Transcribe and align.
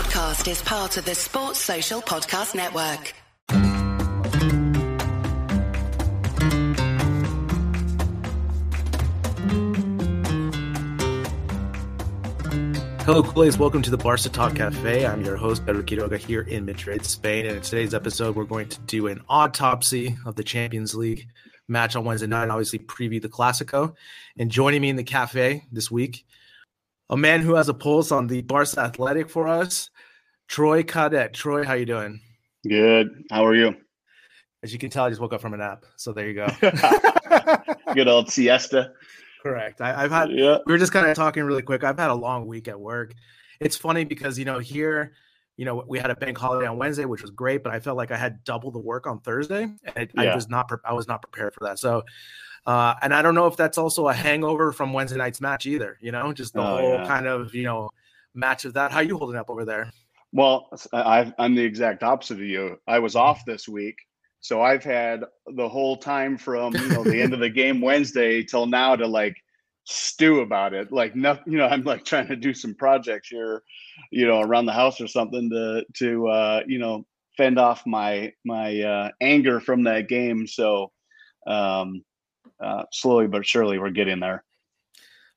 podcast 0.00 0.50
is 0.50 0.62
part 0.62 0.96
of 0.96 1.04
the 1.04 1.14
Sports 1.14 1.58
Social 1.58 2.00
Podcast 2.00 2.54
Network. 2.54 3.12
Hello, 13.04 13.22
Coolies. 13.22 13.58
Welcome 13.58 13.82
to 13.82 13.90
the 13.90 13.98
Barca 13.98 14.30
Talk 14.30 14.54
Cafe. 14.54 15.04
I'm 15.04 15.22
your 15.22 15.36
host, 15.36 15.66
Pedro 15.66 15.82
Quiroga, 15.82 16.16
here 16.16 16.40
in 16.40 16.64
Madrid, 16.64 17.04
Spain. 17.04 17.44
And 17.44 17.56
in 17.56 17.62
today's 17.62 17.92
episode, 17.92 18.36
we're 18.36 18.44
going 18.44 18.70
to 18.70 18.80
do 18.80 19.06
an 19.06 19.20
autopsy 19.28 20.16
of 20.24 20.34
the 20.34 20.44
Champions 20.44 20.94
League 20.94 21.28
match 21.68 21.94
on 21.94 22.06
Wednesday 22.06 22.26
night 22.26 22.44
and 22.44 22.52
obviously 22.52 22.78
preview 22.78 23.20
the 23.20 23.28
Clasico. 23.28 23.94
And 24.38 24.50
joining 24.50 24.80
me 24.80 24.88
in 24.88 24.96
the 24.96 25.04
cafe 25.04 25.66
this 25.70 25.90
week, 25.90 26.24
a 27.10 27.16
man 27.16 27.42
who 27.42 27.54
has 27.56 27.68
a 27.68 27.74
pulse 27.74 28.12
on 28.12 28.28
the 28.28 28.40
Barca 28.42 28.80
Athletic 28.80 29.28
for 29.28 29.48
us, 29.48 29.90
Troy 30.48 30.82
Cadotte. 30.82 31.34
Troy, 31.34 31.64
how 31.64 31.74
you 31.74 31.84
doing? 31.84 32.20
Good. 32.66 33.24
How 33.30 33.44
are 33.44 33.54
you? 33.54 33.74
As 34.62 34.72
you 34.72 34.78
can 34.78 34.90
tell, 34.90 35.04
I 35.04 35.08
just 35.08 35.20
woke 35.20 35.32
up 35.32 35.40
from 35.40 35.54
a 35.54 35.56
nap. 35.56 35.84
So 35.96 36.12
there 36.12 36.28
you 36.28 36.34
go. 36.34 36.46
Good 37.94 38.06
old 38.08 38.30
siesta. 38.30 38.92
Correct. 39.42 39.80
I, 39.80 40.02
have 40.02 40.10
had. 40.10 40.30
Yeah. 40.30 40.58
We 40.66 40.72
were 40.72 40.78
just 40.78 40.92
kind 40.92 41.06
of 41.06 41.16
talking 41.16 41.42
really 41.42 41.62
quick. 41.62 41.82
I've 41.82 41.98
had 41.98 42.10
a 42.10 42.14
long 42.14 42.46
week 42.46 42.68
at 42.68 42.78
work. 42.78 43.14
It's 43.58 43.76
funny 43.76 44.04
because 44.04 44.38
you 44.38 44.44
know 44.44 44.58
here, 44.58 45.12
you 45.56 45.64
know, 45.64 45.82
we 45.88 45.98
had 45.98 46.10
a 46.10 46.14
bank 46.14 46.38
holiday 46.38 46.66
on 46.66 46.78
Wednesday, 46.78 47.06
which 47.06 47.22
was 47.22 47.30
great, 47.30 47.64
but 47.64 47.72
I 47.72 47.80
felt 47.80 47.96
like 47.96 48.10
I 48.10 48.16
had 48.16 48.44
double 48.44 48.70
the 48.70 48.78
work 48.78 49.06
on 49.06 49.20
Thursday, 49.20 49.62
and 49.96 50.10
yeah. 50.14 50.22
I 50.22 50.34
was 50.34 50.48
not. 50.48 50.70
I 50.84 50.92
was 50.92 51.08
not 51.08 51.22
prepared 51.22 51.54
for 51.54 51.64
that. 51.64 51.78
So, 51.78 52.02
uh, 52.66 52.94
and 53.02 53.14
I 53.14 53.22
don't 53.22 53.34
know 53.34 53.46
if 53.46 53.56
that's 53.56 53.78
also 53.78 54.08
a 54.08 54.12
hangover 54.12 54.72
from 54.72 54.92
Wednesday 54.92 55.18
night's 55.18 55.40
match 55.40 55.66
either. 55.66 55.96
You 56.00 56.12
know, 56.12 56.32
just 56.32 56.54
the 56.54 56.60
oh, 56.60 56.76
whole 56.76 56.94
yeah. 56.94 57.06
kind 57.06 57.26
of 57.26 57.54
you 57.54 57.64
know 57.64 57.90
match 58.34 58.64
of 58.64 58.74
that. 58.74 58.92
How 58.92 59.00
you 59.00 59.16
holding 59.16 59.36
up 59.36 59.50
over 59.50 59.64
there? 59.64 59.90
Well, 60.32 60.68
I, 60.92 61.32
I'm 61.38 61.56
the 61.56 61.64
exact 61.64 62.02
opposite 62.02 62.34
of 62.34 62.40
you. 62.40 62.78
I 62.86 63.00
was 63.00 63.16
off 63.16 63.44
this 63.44 63.68
week, 63.68 63.96
so 64.40 64.62
I've 64.62 64.84
had 64.84 65.24
the 65.46 65.68
whole 65.68 65.96
time 65.96 66.38
from 66.38 66.74
you 66.74 66.88
know 66.88 67.02
the 67.04 67.20
end 67.20 67.34
of 67.34 67.40
the 67.40 67.50
game 67.50 67.80
Wednesday 67.80 68.42
till 68.42 68.66
now 68.66 68.96
to 68.96 69.06
like 69.06 69.36
stew 69.84 70.40
about 70.40 70.74
it. 70.74 70.92
Like 70.92 71.16
nothing, 71.16 71.52
you 71.52 71.58
know, 71.58 71.66
I'm 71.66 71.82
like 71.82 72.04
trying 72.04 72.28
to 72.28 72.36
do 72.36 72.54
some 72.54 72.74
projects 72.74 73.28
here, 73.28 73.62
you 74.10 74.26
know, 74.26 74.40
around 74.40 74.66
the 74.66 74.72
house 74.72 75.00
or 75.00 75.08
something 75.08 75.50
to 75.50 75.84
to 75.94 76.28
uh, 76.28 76.60
you 76.66 76.78
know 76.78 77.04
fend 77.36 77.58
off 77.58 77.86
my 77.86 78.32
my 78.44 78.80
uh, 78.80 79.10
anger 79.20 79.60
from 79.60 79.84
that 79.84 80.08
game. 80.08 80.46
So 80.46 80.92
um, 81.46 82.04
uh, 82.60 82.84
slowly 82.92 83.26
but 83.26 83.46
surely, 83.46 83.78
we're 83.78 83.90
getting 83.90 84.20
there. 84.20 84.44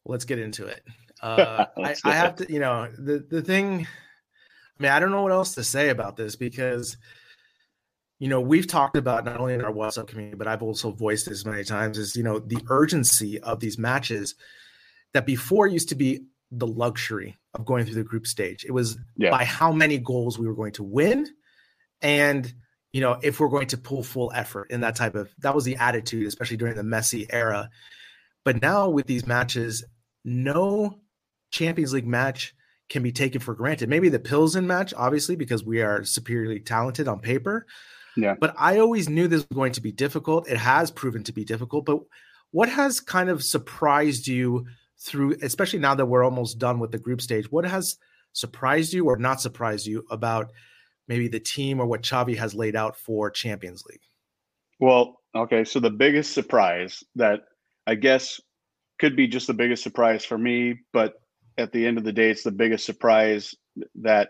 Let's 0.06 0.26
get 0.26 0.40
into 0.40 0.66
it. 0.66 0.84
Uh, 1.22 1.68
I, 1.78 1.96
I 2.04 2.16
have 2.16 2.36
to, 2.36 2.52
you 2.52 2.60
know, 2.60 2.92
the 2.98 3.26
the 3.30 3.42
thing. 3.42 3.88
I 4.78 4.84
mean, 4.84 4.92
I 4.92 5.00
don't 5.00 5.12
know 5.12 5.22
what 5.22 5.32
else 5.32 5.56
to 5.56 5.64
say 5.64 5.88
about 5.88 6.18
this 6.18 6.36
because 6.36 6.98
you 8.24 8.30
know, 8.30 8.40
we've 8.40 8.68
talked 8.68 8.96
about 8.96 9.26
not 9.26 9.42
only 9.42 9.54
in 9.54 9.62
our 9.62 9.74
WhatsApp 9.74 10.08
community, 10.08 10.38
but 10.38 10.48
I've 10.48 10.64
also 10.64 10.92
voiced 10.92 11.28
this 11.28 11.46
many 11.46 11.66
times 11.66 11.98
is, 11.98 12.16
you 12.16 12.24
know, 12.24 12.40
the 12.40 12.64
urgency 12.70 13.38
of 13.42 13.60
these 13.60 13.78
matches 13.78 14.36
that 15.14 15.26
before 15.26 15.68
used 15.68 15.90
to 15.90 15.96
be 15.96 16.22
the 16.50 16.66
luxury 16.66 17.36
of 17.54 17.66
going 17.66 17.84
through 17.84 17.96
the 17.96 18.04
group 18.06 18.26
stage. 18.26 18.64
It 18.64 18.72
was 18.72 18.98
yeah. 19.18 19.30
by 19.30 19.44
how 19.44 19.74
many 19.74 19.98
goals 19.98 20.40
we 20.40 20.48
were 20.48 20.56
going 20.56 20.72
to 20.74 20.84
win 20.84 21.28
and 22.02 22.54
you 22.94 23.02
know 23.02 23.20
if 23.22 23.40
we're 23.40 23.50
going 23.50 23.68
to 23.68 23.78
pull 23.78 24.04
full 24.04 24.32
effort 24.34 24.72
in 24.72 24.82
that 24.82 24.96
type 24.96 25.16
of 25.16 25.34
that 25.40 25.54
was 25.54 25.66
the 25.66 25.76
attitude 25.76 26.26
especially 26.28 26.58
during 26.58 26.76
the 26.76 26.82
Messi 26.82 27.26
era. 27.30 27.70
But 28.46 28.62
now 28.62 28.90
with 28.90 29.08
these 29.08 29.28
matches 29.28 29.84
no 30.24 31.00
Champions 31.52 31.94
League 31.94 32.08
match 32.08 32.56
can 32.90 33.04
be 33.04 33.12
taken 33.12 33.42
for 33.42 33.54
granted. 33.54 33.90
Maybe 33.90 34.10
the 34.10 34.20
Pilsen 34.20 34.66
match 34.66 34.94
obviously 34.96 35.36
because 35.36 35.64
we 35.64 35.82
are 35.82 36.04
superiorly 36.04 36.60
talented 36.60 37.08
on 37.08 37.20
paper, 37.20 37.66
yeah. 38.16 38.36
But 38.40 38.56
I 38.58 38.80
always 38.80 39.10
knew 39.10 39.28
this 39.28 39.48
was 39.50 39.56
going 39.56 39.74
to 39.74 39.82
be 39.82 39.92
difficult. 39.92 40.48
It 40.48 40.58
has 40.58 40.92
proven 40.92 41.24
to 41.24 41.32
be 41.32 41.44
difficult. 41.44 41.86
But 41.86 42.00
what 42.52 42.70
has 42.70 43.00
kind 43.00 43.30
of 43.30 43.44
surprised 43.44 44.28
you 44.28 44.66
through, 45.00 45.36
especially 45.42 45.80
now 45.80 45.96
that 45.96 46.06
we're 46.06 46.24
almost 46.24 46.60
done 46.60 46.80
with 46.80 46.92
the 46.92 47.00
group 47.00 47.22
stage? 47.22 47.52
What 47.52 47.66
has 47.66 47.98
surprised 48.34 48.94
you 48.94 49.06
or 49.06 49.18
not 49.18 49.42
surprised 49.42 49.88
you 49.88 50.06
about 50.10 50.52
maybe 51.08 51.28
the 51.28 51.40
team 51.40 51.80
or 51.80 51.86
what 51.86 52.04
Xavi 52.04 52.38
has 52.38 52.54
laid 52.54 52.76
out 52.76 52.96
for 52.96 53.30
Champions 53.30 53.84
League? 53.86 54.02
Well, 54.80 55.20
okay. 55.36 55.64
So 55.64 55.80
the 55.80 55.90
biggest 55.90 56.34
surprise 56.34 57.04
that 57.16 57.42
I 57.88 57.96
guess 57.96 58.40
could 59.00 59.16
be 59.16 59.28
just 59.28 59.48
the 59.48 59.54
biggest 59.54 59.84
surprise 59.84 60.24
for 60.24 60.38
me, 60.38 60.80
but 60.94 61.16
at 61.58 61.72
the 61.72 61.86
end 61.86 61.98
of 61.98 62.04
the 62.04 62.14
day, 62.14 62.30
it's 62.30 62.44
the 62.44 62.52
biggest 62.52 62.86
surprise 62.86 63.54
that 63.96 64.30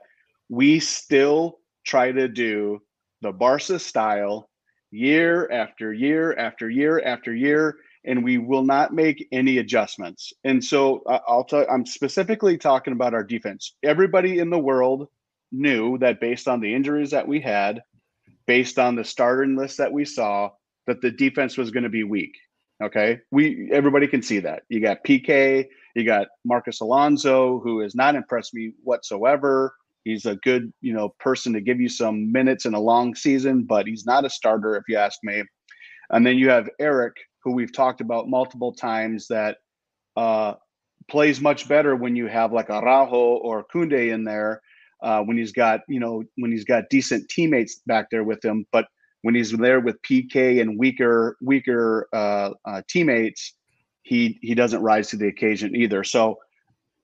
we 0.50 0.80
still 0.80 1.60
try 1.86 2.12
to 2.12 2.28
do 2.28 2.82
the 3.22 3.32
Barca 3.32 3.80
style 3.80 4.50
year 4.92 5.50
after 5.52 5.94
year 5.94 6.38
after 6.38 6.70
year 6.70 7.02
after 7.04 7.34
year, 7.34 7.78
and 8.06 8.24
we 8.24 8.38
will 8.38 8.64
not 8.64 8.94
make 8.94 9.28
any 9.32 9.58
adjustments. 9.58 10.34
And 10.44 10.64
so 10.64 11.04
I'll 11.08 11.46
tell 11.46 11.66
I'm 11.70 11.86
specifically 11.86 12.58
talking 12.58 12.94
about 12.94 13.14
our 13.14 13.24
defense. 13.24 13.76
Everybody 13.84 14.40
in 14.40 14.50
the 14.50 14.60
world 14.60 15.08
knew 15.54 15.98
that 16.00 16.20
based 16.20 16.48
on 16.48 16.60
the 16.60 16.74
injuries 16.74 17.12
that 17.12 17.28
we 17.28 17.40
had, 17.40 17.82
based 18.46 18.78
on 18.78 18.96
the 18.96 19.06
starting 19.06 19.56
list 19.56 19.78
that 19.78 19.92
we 19.92 20.04
saw, 20.04 20.50
that 20.88 21.02
the 21.02 21.12
defense 21.12 21.58
was 21.58 21.72
going 21.72 21.84
to 21.84 21.90
be 21.90 22.04
weak. 22.04 22.36
Okay. 22.84 23.20
We 23.32 23.70
everybody 23.72 24.08
can 24.08 24.22
see 24.22 24.40
that. 24.40 24.64
You 24.68 24.82
got 24.82 25.04
Piqué, 25.06 25.68
you 25.96 26.04
got 26.04 26.28
Marcos 26.44 26.82
Alonso, 26.82 27.60
who 27.60 27.80
has 27.80 27.96
not 27.96 28.16
impressed 28.16 28.54
me 28.54 28.74
whatsoever. 28.84 29.76
He's 30.04 30.26
a 30.26 30.36
good, 30.38 30.74
you 30.82 30.92
know, 30.92 31.16
person 31.20 31.54
to 31.54 31.62
give 31.62 31.80
you 31.80 31.88
some 31.88 32.30
minutes 32.32 32.66
in 32.66 32.74
a 32.74 32.80
long 32.80 33.16
season, 33.16 33.64
but 33.64 33.88
he's 33.88 34.06
not 34.06 34.26
a 34.26 34.30
starter 34.30 34.76
if 34.76 34.84
you 34.90 34.98
ask 34.98 35.20
me. 35.24 35.44
And 36.10 36.26
then 36.28 36.38
you 36.38 36.50
have 36.50 36.70
Eric, 36.80 37.16
who 37.44 37.54
we've 37.54 37.72
talked 37.72 38.02
about 38.02 38.28
multiple 38.28 38.74
times, 38.74 39.28
that 39.28 39.58
uh, 40.18 40.56
plays 41.08 41.40
much 41.40 41.70
better 41.70 41.96
when 41.96 42.16
you 42.16 42.28
have 42.28 42.52
like 42.52 42.70
Araujo 42.70 43.16
or 43.16 43.66
Koundé 43.74 44.12
in 44.12 44.26
there. 44.26 44.62
Uh, 45.04 45.22
when 45.22 45.38
he's 45.38 45.52
got, 45.52 45.82
you 45.88 46.00
know, 46.00 46.24
when 46.38 46.52
he's 46.52 46.64
got 46.64 46.86
decent 46.90 47.30
teammates 47.30 47.82
back 47.86 48.08
there 48.10 48.24
with 48.24 48.44
him, 48.44 48.66
but 48.72 48.88
when 49.22 49.36
he's 49.36 49.52
there 49.52 49.80
with 49.82 50.02
Piqué 50.02 50.62
and 50.62 50.80
weaker, 50.80 51.38
weaker 51.42 52.08
uh, 52.14 52.52
uh, 52.66 52.82
teammates, 52.88 53.54
he 54.04 54.40
he 54.42 54.56
doesn't 54.56 54.82
rise 54.82 55.10
to 55.10 55.18
the 55.18 55.28
occasion 55.28 55.76
either. 55.76 56.04
So 56.04 56.40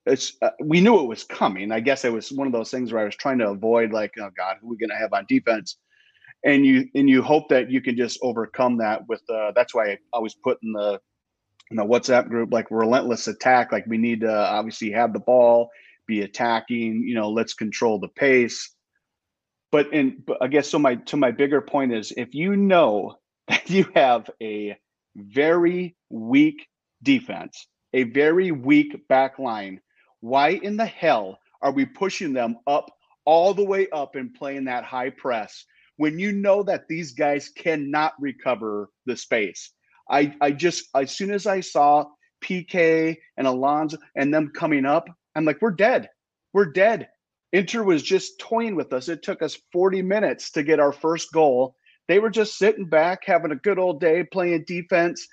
it's 0.05 0.33
uh, 0.41 0.49
we 0.63 0.81
knew 0.81 0.99
it 0.99 1.07
was 1.07 1.23
coming. 1.23 1.71
I 1.71 1.79
guess 1.79 2.05
it 2.05 2.13
was 2.13 2.31
one 2.31 2.47
of 2.47 2.53
those 2.53 2.71
things 2.71 2.91
where 2.91 3.01
I 3.01 3.05
was 3.05 3.15
trying 3.15 3.39
to 3.39 3.49
avoid 3.49 3.91
like, 3.91 4.11
oh 4.19 4.29
God, 4.35 4.57
who 4.61 4.67
are 4.67 4.69
we 4.71 4.77
going 4.77 4.89
to 4.89 4.95
have 4.95 5.13
on 5.13 5.25
defense? 5.27 5.77
And 6.45 6.65
you 6.65 6.87
and 6.95 7.09
you 7.09 7.21
hope 7.21 7.49
that 7.49 7.69
you 7.69 7.81
can 7.81 7.97
just 7.97 8.19
overcome 8.21 8.77
that 8.77 9.07
with. 9.07 9.21
Uh, 9.29 9.51
that's 9.55 9.73
why 9.73 9.91
I 9.91 9.97
always 10.13 10.35
put 10.35 10.57
in 10.63 10.73
the 10.73 10.99
in 11.71 11.77
the 11.77 11.85
WhatsApp 11.85 12.29
group 12.29 12.51
like 12.51 12.71
relentless 12.71 13.27
attack. 13.27 13.71
Like 13.71 13.85
we 13.87 13.97
need 13.97 14.21
to 14.21 14.33
obviously 14.33 14.91
have 14.91 15.13
the 15.13 15.19
ball, 15.19 15.69
be 16.09 16.21
attacking. 16.21 17.03
You 17.03 17.15
know, 17.15 17.29
let's 17.29 17.53
control 17.53 17.99
the 17.99 18.09
pace. 18.09 18.73
But 19.71 19.93
and 19.93 20.27
I 20.41 20.47
guess 20.47 20.69
so. 20.69 20.79
My 20.79 20.95
to 20.95 21.17
my 21.17 21.31
bigger 21.31 21.61
point 21.61 21.93
is 21.93 22.11
if 22.17 22.33
you 22.33 22.55
know 22.55 23.15
that 23.47 23.69
you 23.69 23.87
have 23.95 24.29
a 24.41 24.77
very 25.15 25.95
weak 26.09 26.67
defense, 27.01 27.67
a 27.93 28.03
very 28.03 28.51
weak 28.51 29.07
back 29.07 29.39
line 29.39 29.79
why 30.21 30.49
in 30.49 30.77
the 30.77 30.85
hell 30.85 31.39
are 31.61 31.71
we 31.71 31.85
pushing 31.85 32.33
them 32.33 32.57
up 32.67 32.91
all 33.25 33.53
the 33.53 33.63
way 33.63 33.87
up 33.89 34.15
and 34.15 34.33
playing 34.33 34.65
that 34.65 34.83
high 34.83 35.09
press 35.09 35.65
when 35.97 36.19
you 36.19 36.31
know 36.31 36.63
that 36.63 36.87
these 36.87 37.13
guys 37.13 37.49
cannot 37.49 38.13
recover 38.19 38.89
the 39.05 39.15
space? 39.15 39.71
I, 40.09 40.35
I 40.41 40.51
just, 40.51 40.85
as 40.95 41.15
soon 41.15 41.31
as 41.31 41.45
I 41.45 41.59
saw 41.59 42.05
Piqué 42.43 43.17
and 43.37 43.47
Alonso 43.47 43.97
and 44.15 44.33
them 44.33 44.51
coming 44.53 44.85
up, 44.85 45.07
I'm 45.35 45.45
like, 45.45 45.61
we're 45.61 45.71
dead. 45.71 46.09
We're 46.53 46.71
dead. 46.71 47.09
Inter 47.51 47.83
was 47.83 48.03
just 48.03 48.39
toying 48.39 48.75
with 48.75 48.93
us. 48.93 49.09
It 49.09 49.23
took 49.23 49.41
us 49.41 49.57
40 49.71 50.01
minutes 50.01 50.51
to 50.51 50.63
get 50.63 50.79
our 50.79 50.91
first 50.91 51.31
goal. 51.31 51.75
They 52.07 52.19
were 52.19 52.29
just 52.29 52.57
sitting 52.57 52.85
back, 52.85 53.21
having 53.25 53.51
a 53.51 53.55
good 53.55 53.79
old 53.79 53.99
day, 53.99 54.23
playing 54.23 54.65
defense 54.67 55.27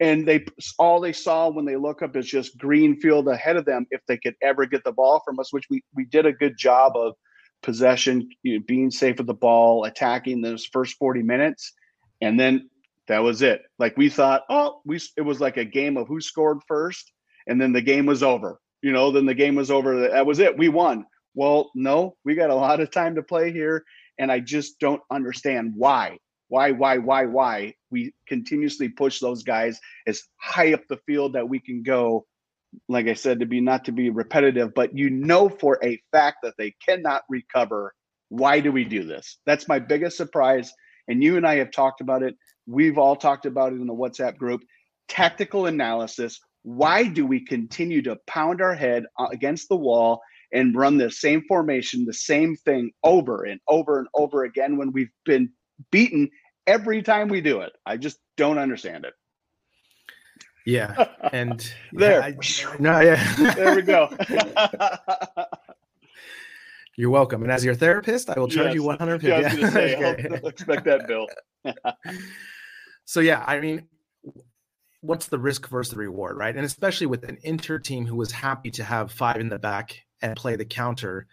and 0.00 0.26
they 0.26 0.44
all 0.78 1.00
they 1.00 1.12
saw 1.12 1.50
when 1.50 1.66
they 1.66 1.76
look 1.76 2.02
up 2.02 2.16
is 2.16 2.26
just 2.26 2.58
green 2.58 2.98
field 2.98 3.28
ahead 3.28 3.56
of 3.56 3.66
them 3.66 3.86
if 3.90 4.00
they 4.08 4.16
could 4.16 4.34
ever 4.42 4.66
get 4.66 4.82
the 4.82 4.92
ball 4.92 5.22
from 5.24 5.38
us 5.38 5.52
which 5.52 5.66
we 5.70 5.82
we 5.94 6.04
did 6.06 6.26
a 6.26 6.32
good 6.32 6.56
job 6.56 6.96
of 6.96 7.14
possession 7.62 8.28
you 8.42 8.58
know, 8.58 8.64
being 8.66 8.90
safe 8.90 9.18
with 9.18 9.26
the 9.26 9.34
ball 9.34 9.84
attacking 9.84 10.40
those 10.40 10.64
first 10.64 10.96
40 10.96 11.22
minutes 11.22 11.72
and 12.20 12.40
then 12.40 12.68
that 13.06 13.18
was 13.18 13.42
it 13.42 13.62
like 13.78 13.96
we 13.96 14.08
thought 14.08 14.42
oh 14.48 14.80
we 14.84 14.98
it 15.16 15.22
was 15.22 15.40
like 15.40 15.58
a 15.58 15.64
game 15.64 15.96
of 15.96 16.08
who 16.08 16.20
scored 16.20 16.58
first 16.66 17.12
and 17.46 17.60
then 17.60 17.72
the 17.72 17.82
game 17.82 18.06
was 18.06 18.22
over 18.22 18.58
you 18.82 18.92
know 18.92 19.10
then 19.10 19.26
the 19.26 19.34
game 19.34 19.54
was 19.54 19.70
over 19.70 20.08
that 20.08 20.26
was 20.26 20.38
it 20.38 20.56
we 20.56 20.68
won 20.68 21.04
well 21.34 21.70
no 21.74 22.16
we 22.24 22.34
got 22.34 22.50
a 22.50 22.54
lot 22.54 22.80
of 22.80 22.90
time 22.90 23.14
to 23.14 23.22
play 23.22 23.52
here 23.52 23.84
and 24.18 24.30
i 24.30 24.40
just 24.40 24.78
don't 24.78 25.02
understand 25.10 25.72
why 25.76 26.18
why, 26.48 26.72
why, 26.72 26.98
why, 26.98 27.26
why 27.26 27.74
we 27.92 28.12
continuously 28.26 28.88
push 28.88 29.20
those 29.20 29.44
guys 29.44 29.78
as 30.08 30.24
high 30.36 30.74
up 30.74 30.80
the 30.88 30.98
field 31.06 31.34
that 31.34 31.48
we 31.48 31.60
can 31.60 31.84
go 31.84 32.26
like 32.88 33.08
I 33.08 33.14
said, 33.14 33.40
to 33.40 33.46
be 33.46 33.60
not 33.60 33.84
to 33.86 33.92
be 33.92 34.10
repetitive, 34.10 34.74
but 34.74 34.96
you 34.96 35.10
know 35.10 35.48
for 35.48 35.78
a 35.82 36.00
fact 36.12 36.38
that 36.42 36.54
they 36.58 36.74
cannot 36.86 37.22
recover. 37.28 37.94
Why 38.28 38.60
do 38.60 38.70
we 38.70 38.84
do 38.84 39.04
this? 39.04 39.38
That's 39.44 39.68
my 39.68 39.78
biggest 39.78 40.16
surprise. 40.16 40.72
And 41.08 41.22
you 41.22 41.36
and 41.36 41.46
I 41.46 41.56
have 41.56 41.72
talked 41.72 42.00
about 42.00 42.22
it. 42.22 42.36
We've 42.66 42.98
all 42.98 43.16
talked 43.16 43.46
about 43.46 43.72
it 43.72 43.80
in 43.80 43.86
the 43.86 43.94
WhatsApp 43.94 44.36
group. 44.36 44.60
Tactical 45.08 45.66
analysis. 45.66 46.38
Why 46.62 47.04
do 47.04 47.26
we 47.26 47.44
continue 47.44 48.02
to 48.02 48.16
pound 48.26 48.60
our 48.60 48.74
head 48.74 49.04
uh, 49.18 49.28
against 49.32 49.68
the 49.68 49.76
wall 49.76 50.20
and 50.52 50.74
run 50.74 50.98
the 50.98 51.10
same 51.10 51.42
formation, 51.48 52.04
the 52.04 52.12
same 52.12 52.56
thing 52.56 52.90
over 53.02 53.44
and 53.44 53.60
over 53.68 53.98
and 53.98 54.08
over 54.14 54.44
again 54.44 54.76
when 54.76 54.92
we've 54.92 55.10
been 55.24 55.50
beaten 55.90 56.28
every 56.66 57.02
time 57.02 57.28
we 57.28 57.40
do 57.40 57.60
it? 57.60 57.72
I 57.86 57.96
just 57.96 58.18
don't 58.36 58.58
understand 58.58 59.04
it. 59.04 59.14
Yeah, 60.66 61.06
and 61.32 61.72
there, 61.92 62.22
I, 62.22 62.34
no, 62.78 63.00
yeah, 63.00 63.34
there 63.54 63.74
we 63.74 63.82
go. 63.82 64.14
You're 66.96 67.08
welcome. 67.10 67.42
And 67.42 67.50
as 67.50 67.64
your 67.64 67.74
therapist, 67.74 68.28
I 68.28 68.38
will 68.38 68.48
charge 68.48 68.66
Yes. 68.66 68.74
you 68.74 68.82
150. 68.82 69.26
Yeah, 69.26 69.36
I 69.36 69.54
was 69.58 69.72
say, 69.72 69.96
Okay. 69.96 70.46
Expect 70.46 70.84
that 70.84 71.06
bill. 71.08 71.26
So 73.06 73.20
yeah, 73.20 73.42
I 73.46 73.58
mean, 73.60 73.88
what's 75.00 75.26
the 75.26 75.38
risk 75.38 75.68
versus 75.68 75.92
the 75.92 75.98
reward, 75.98 76.36
right? 76.36 76.54
And 76.54 76.64
especially 76.64 77.06
with 77.06 77.24
an 77.24 77.38
Inter 77.42 77.78
team 77.78 78.06
who 78.06 78.16
was 78.16 78.30
happy 78.30 78.70
to 78.72 78.84
have 78.84 79.12
five 79.12 79.36
in 79.36 79.48
the 79.48 79.58
back 79.58 80.04
and 80.22 80.36
play 80.36 80.56
the 80.56 80.64
counter, 80.64 81.26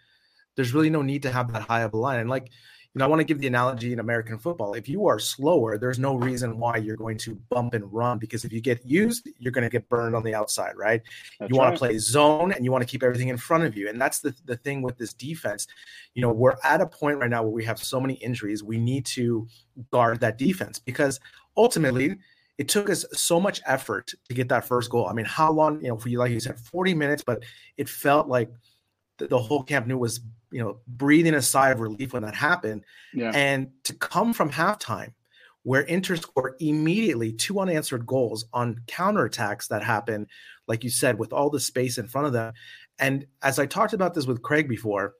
there's 0.56 0.74
really 0.74 0.90
no 0.90 1.02
need 1.02 1.22
to 1.22 1.30
have 1.30 1.52
that 1.52 1.62
high 1.62 1.82
of 1.82 1.92
a 1.92 1.96
line. 1.96 2.20
And 2.20 2.30
like, 2.30 2.50
you 2.94 2.98
know, 2.98 3.04
I 3.04 3.08
want 3.08 3.20
to 3.20 3.24
give 3.24 3.38
the 3.38 3.46
analogy 3.46 3.92
in 3.92 4.00
American 4.00 4.38
football. 4.38 4.72
If 4.72 4.88
you 4.88 5.06
are 5.06 5.18
slower, 5.18 5.76
there's 5.76 5.98
no 5.98 6.16
reason 6.16 6.58
why 6.58 6.78
you're 6.78 6.96
going 6.96 7.18
to 7.18 7.34
bump 7.50 7.74
and 7.74 7.92
run 7.92 8.18
because 8.18 8.46
if 8.46 8.52
you 8.52 8.62
get 8.62 8.84
used, 8.84 9.28
you're 9.38 9.52
going 9.52 9.62
to 9.62 9.70
get 9.70 9.88
burned 9.90 10.16
on 10.16 10.22
the 10.22 10.34
outside, 10.34 10.72
right? 10.74 11.02
That's 11.38 11.50
you 11.50 11.58
want 11.58 11.68
right. 11.68 11.74
to 11.74 11.78
play 11.78 11.98
zone 11.98 12.50
and 12.50 12.64
you 12.64 12.72
want 12.72 12.82
to 12.82 12.90
keep 12.90 13.02
everything 13.02 13.28
in 13.28 13.36
front 13.36 13.64
of 13.64 13.76
you. 13.76 13.90
And 13.90 14.00
that's 14.00 14.20
the, 14.20 14.34
the 14.46 14.56
thing 14.56 14.80
with 14.80 14.96
this 14.96 15.12
defense. 15.12 15.66
You 16.14 16.22
know, 16.22 16.32
we're 16.32 16.56
at 16.64 16.80
a 16.80 16.86
point 16.86 17.18
right 17.18 17.30
now 17.30 17.42
where 17.42 17.52
we 17.52 17.64
have 17.66 17.78
so 17.78 18.00
many 18.00 18.14
injuries. 18.14 18.64
We 18.64 18.78
need 18.78 19.04
to 19.06 19.46
guard 19.92 20.20
that 20.20 20.38
defense 20.38 20.78
because 20.78 21.20
ultimately 21.56 22.16
it 22.58 22.68
took 22.68 22.90
us 22.90 23.04
so 23.12 23.40
much 23.40 23.60
effort 23.66 24.12
to 24.28 24.34
get 24.34 24.48
that 24.48 24.66
first 24.66 24.90
goal. 24.90 25.06
I 25.06 25.12
mean, 25.12 25.24
how 25.24 25.52
long, 25.52 25.80
you 25.80 25.88
know, 25.88 25.96
for 25.96 26.08
you, 26.08 26.18
like 26.18 26.32
you 26.32 26.40
said, 26.40 26.58
40 26.58 26.94
minutes, 26.94 27.22
but 27.24 27.44
it 27.76 27.88
felt 27.88 28.28
like 28.28 28.50
the, 29.18 29.28
the 29.28 29.38
whole 29.38 29.62
Camp 29.62 29.86
Nou 29.86 29.96
was, 29.96 30.20
you 30.50 30.60
know, 30.60 30.78
breathing 30.88 31.34
a 31.34 31.42
sigh 31.42 31.70
of 31.70 31.80
relief 31.80 32.12
when 32.12 32.22
that 32.24 32.34
happened. 32.34 32.84
Yeah. 33.14 33.30
And 33.32 33.70
to 33.84 33.94
come 33.94 34.32
from 34.32 34.50
halftime 34.50 35.12
where 35.62 35.82
Inter 35.82 36.16
score 36.16 36.56
immediately 36.60 37.32
two 37.32 37.60
unanswered 37.60 38.06
goals 38.06 38.46
on 38.52 38.80
counterattacks 38.86 39.68
that 39.68 39.84
happen, 39.84 40.26
like 40.66 40.82
you 40.82 40.90
said, 40.90 41.18
with 41.18 41.32
all 41.32 41.50
the 41.50 41.60
space 41.60 41.98
in 41.98 42.08
front 42.08 42.26
of 42.26 42.32
them. 42.32 42.54
And 42.98 43.26
as 43.42 43.58
I 43.58 43.66
talked 43.66 43.92
about 43.92 44.14
this 44.14 44.26
with 44.26 44.42
Craig 44.42 44.68
before, 44.68 45.14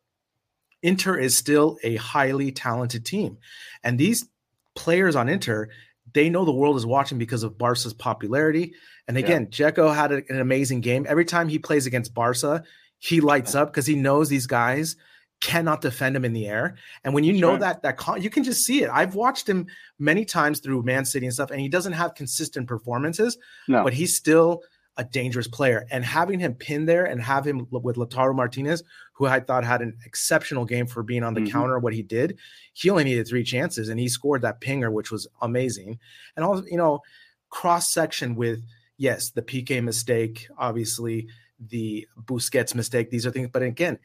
Inter 0.82 1.18
is 1.18 1.36
still 1.36 1.76
a 1.82 1.96
highly 1.96 2.50
talented 2.50 3.04
team. 3.04 3.38
And 3.84 3.98
these 3.98 4.28
players 4.74 5.16
on 5.16 5.28
Inter, 5.28 5.68
they 6.18 6.28
know 6.28 6.44
the 6.44 6.50
world 6.52 6.76
is 6.76 6.84
watching 6.84 7.16
because 7.16 7.44
of 7.44 7.56
Barca's 7.56 7.94
popularity. 7.94 8.74
And 9.06 9.16
again, 9.16 9.46
Dzeko 9.46 9.94
had 9.94 10.10
an 10.10 10.40
amazing 10.40 10.80
game. 10.80 11.06
Every 11.08 11.24
time 11.24 11.48
he 11.48 11.60
plays 11.60 11.86
against 11.86 12.12
Barca, 12.12 12.64
he 12.98 13.20
lights 13.20 13.54
up 13.54 13.70
because 13.70 13.86
he 13.86 13.94
knows 13.94 14.28
these 14.28 14.48
guys 14.48 14.96
cannot 15.40 15.80
defend 15.80 16.16
him 16.16 16.24
in 16.24 16.32
the 16.32 16.48
air. 16.48 16.74
And 17.04 17.14
when 17.14 17.22
you 17.22 17.34
That's 17.34 17.40
know 17.40 17.50
right. 17.52 17.60
that, 17.60 17.82
that 17.82 17.96
con- 17.96 18.20
you 18.20 18.30
can 18.30 18.42
just 18.42 18.64
see 18.66 18.82
it. 18.82 18.90
I've 18.92 19.14
watched 19.14 19.48
him 19.48 19.68
many 20.00 20.24
times 20.24 20.58
through 20.58 20.82
Man 20.82 21.04
City 21.04 21.26
and 21.26 21.32
stuff, 21.32 21.52
and 21.52 21.60
he 21.60 21.68
doesn't 21.68 21.92
have 21.92 22.16
consistent 22.16 22.66
performances, 22.66 23.38
No. 23.68 23.84
but 23.84 23.92
he's 23.92 24.16
still 24.16 24.62
a 24.96 25.04
dangerous 25.04 25.46
player. 25.46 25.86
And 25.92 26.04
having 26.04 26.40
him 26.40 26.54
pinned 26.54 26.88
there 26.88 27.04
and 27.04 27.22
have 27.22 27.46
him 27.46 27.68
with 27.70 27.94
Lautaro 27.94 28.34
Martinez, 28.34 28.82
who 29.18 29.26
I 29.26 29.40
thought 29.40 29.64
had 29.64 29.82
an 29.82 29.98
exceptional 30.06 30.64
game 30.64 30.86
for 30.86 31.02
being 31.02 31.24
on 31.24 31.34
the 31.34 31.40
Mhm. 31.40 31.50
counter, 31.50 31.78
what 31.80 31.92
he 31.92 32.02
did, 32.02 32.38
he 32.72 32.88
only 32.88 33.02
needed 33.02 33.26
three 33.26 33.42
chances 33.42 33.88
and 33.88 33.98
he 33.98 34.08
scored 34.08 34.42
that 34.42 34.60
pinger, 34.60 34.92
which 34.92 35.10
was 35.10 35.26
amazing. 35.42 35.98
And 36.36 36.44
also, 36.44 36.64
you 36.66 36.76
know, 36.76 37.00
cross 37.50 37.92
section 37.92 38.36
with 38.36 38.62
yes, 38.96 39.30
the 39.30 39.42
Piqué 39.42 39.82
mistake, 39.82 40.46
obviously 40.56 41.28
the 41.58 42.06
Busquets 42.26 42.76
mistake. 42.76 43.10
These 43.10 43.26
are 43.26 43.32
things, 43.32 43.48
but 43.52 43.62
again, 43.62 43.98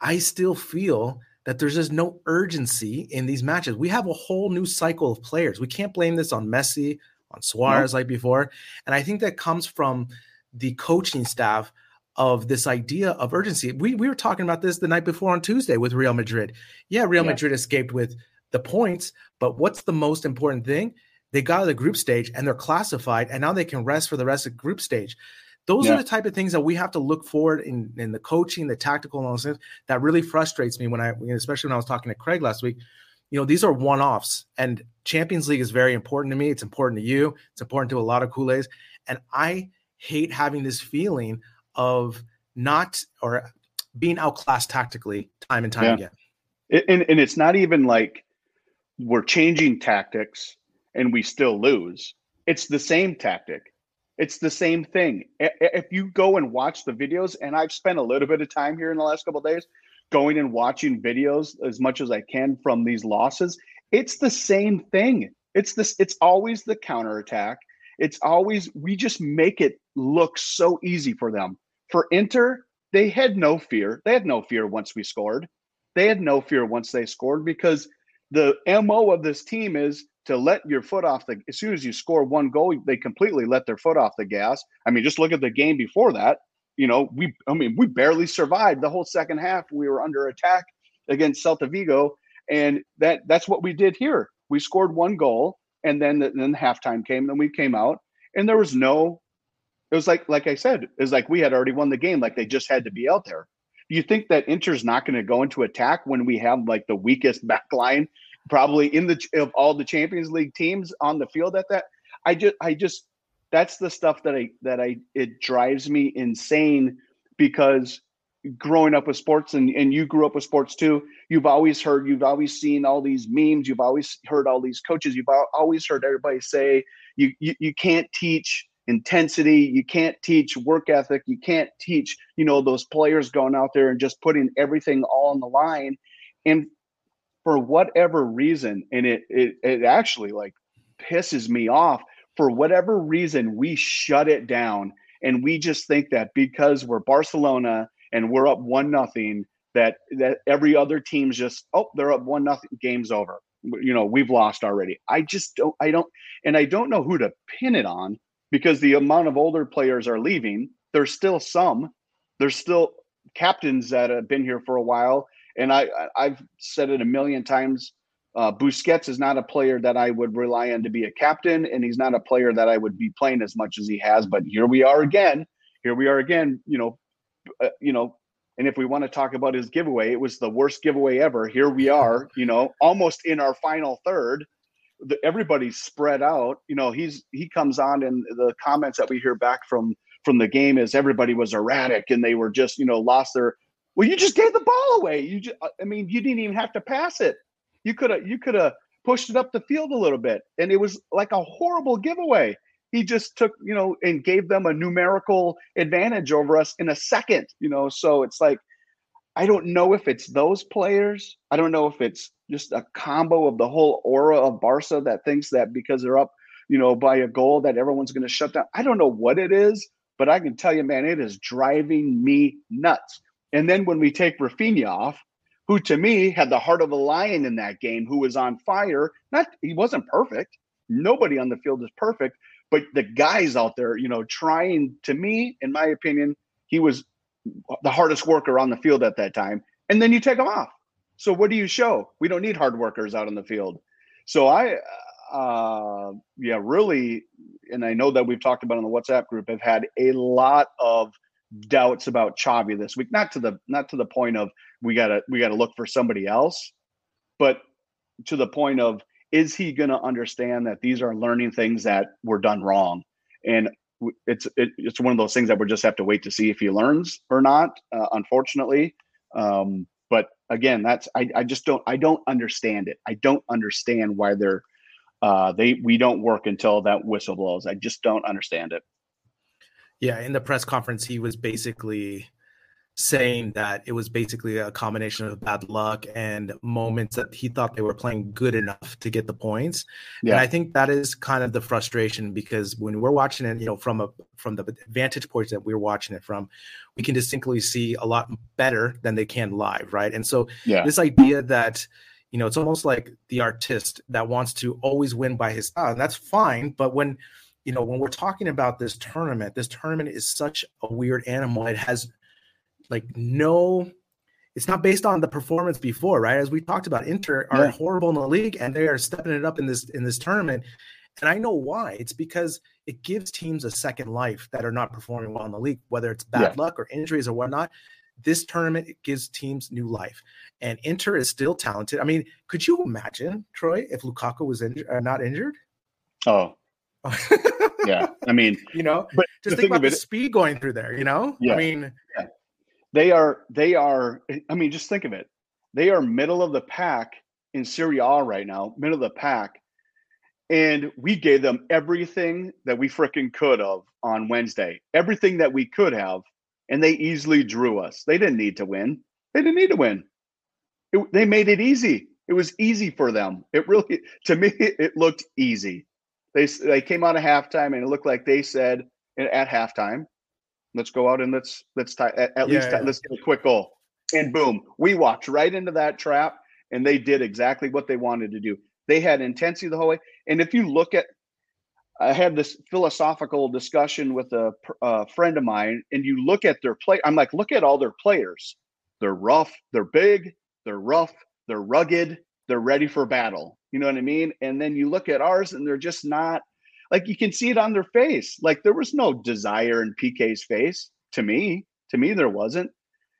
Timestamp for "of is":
258.80-259.54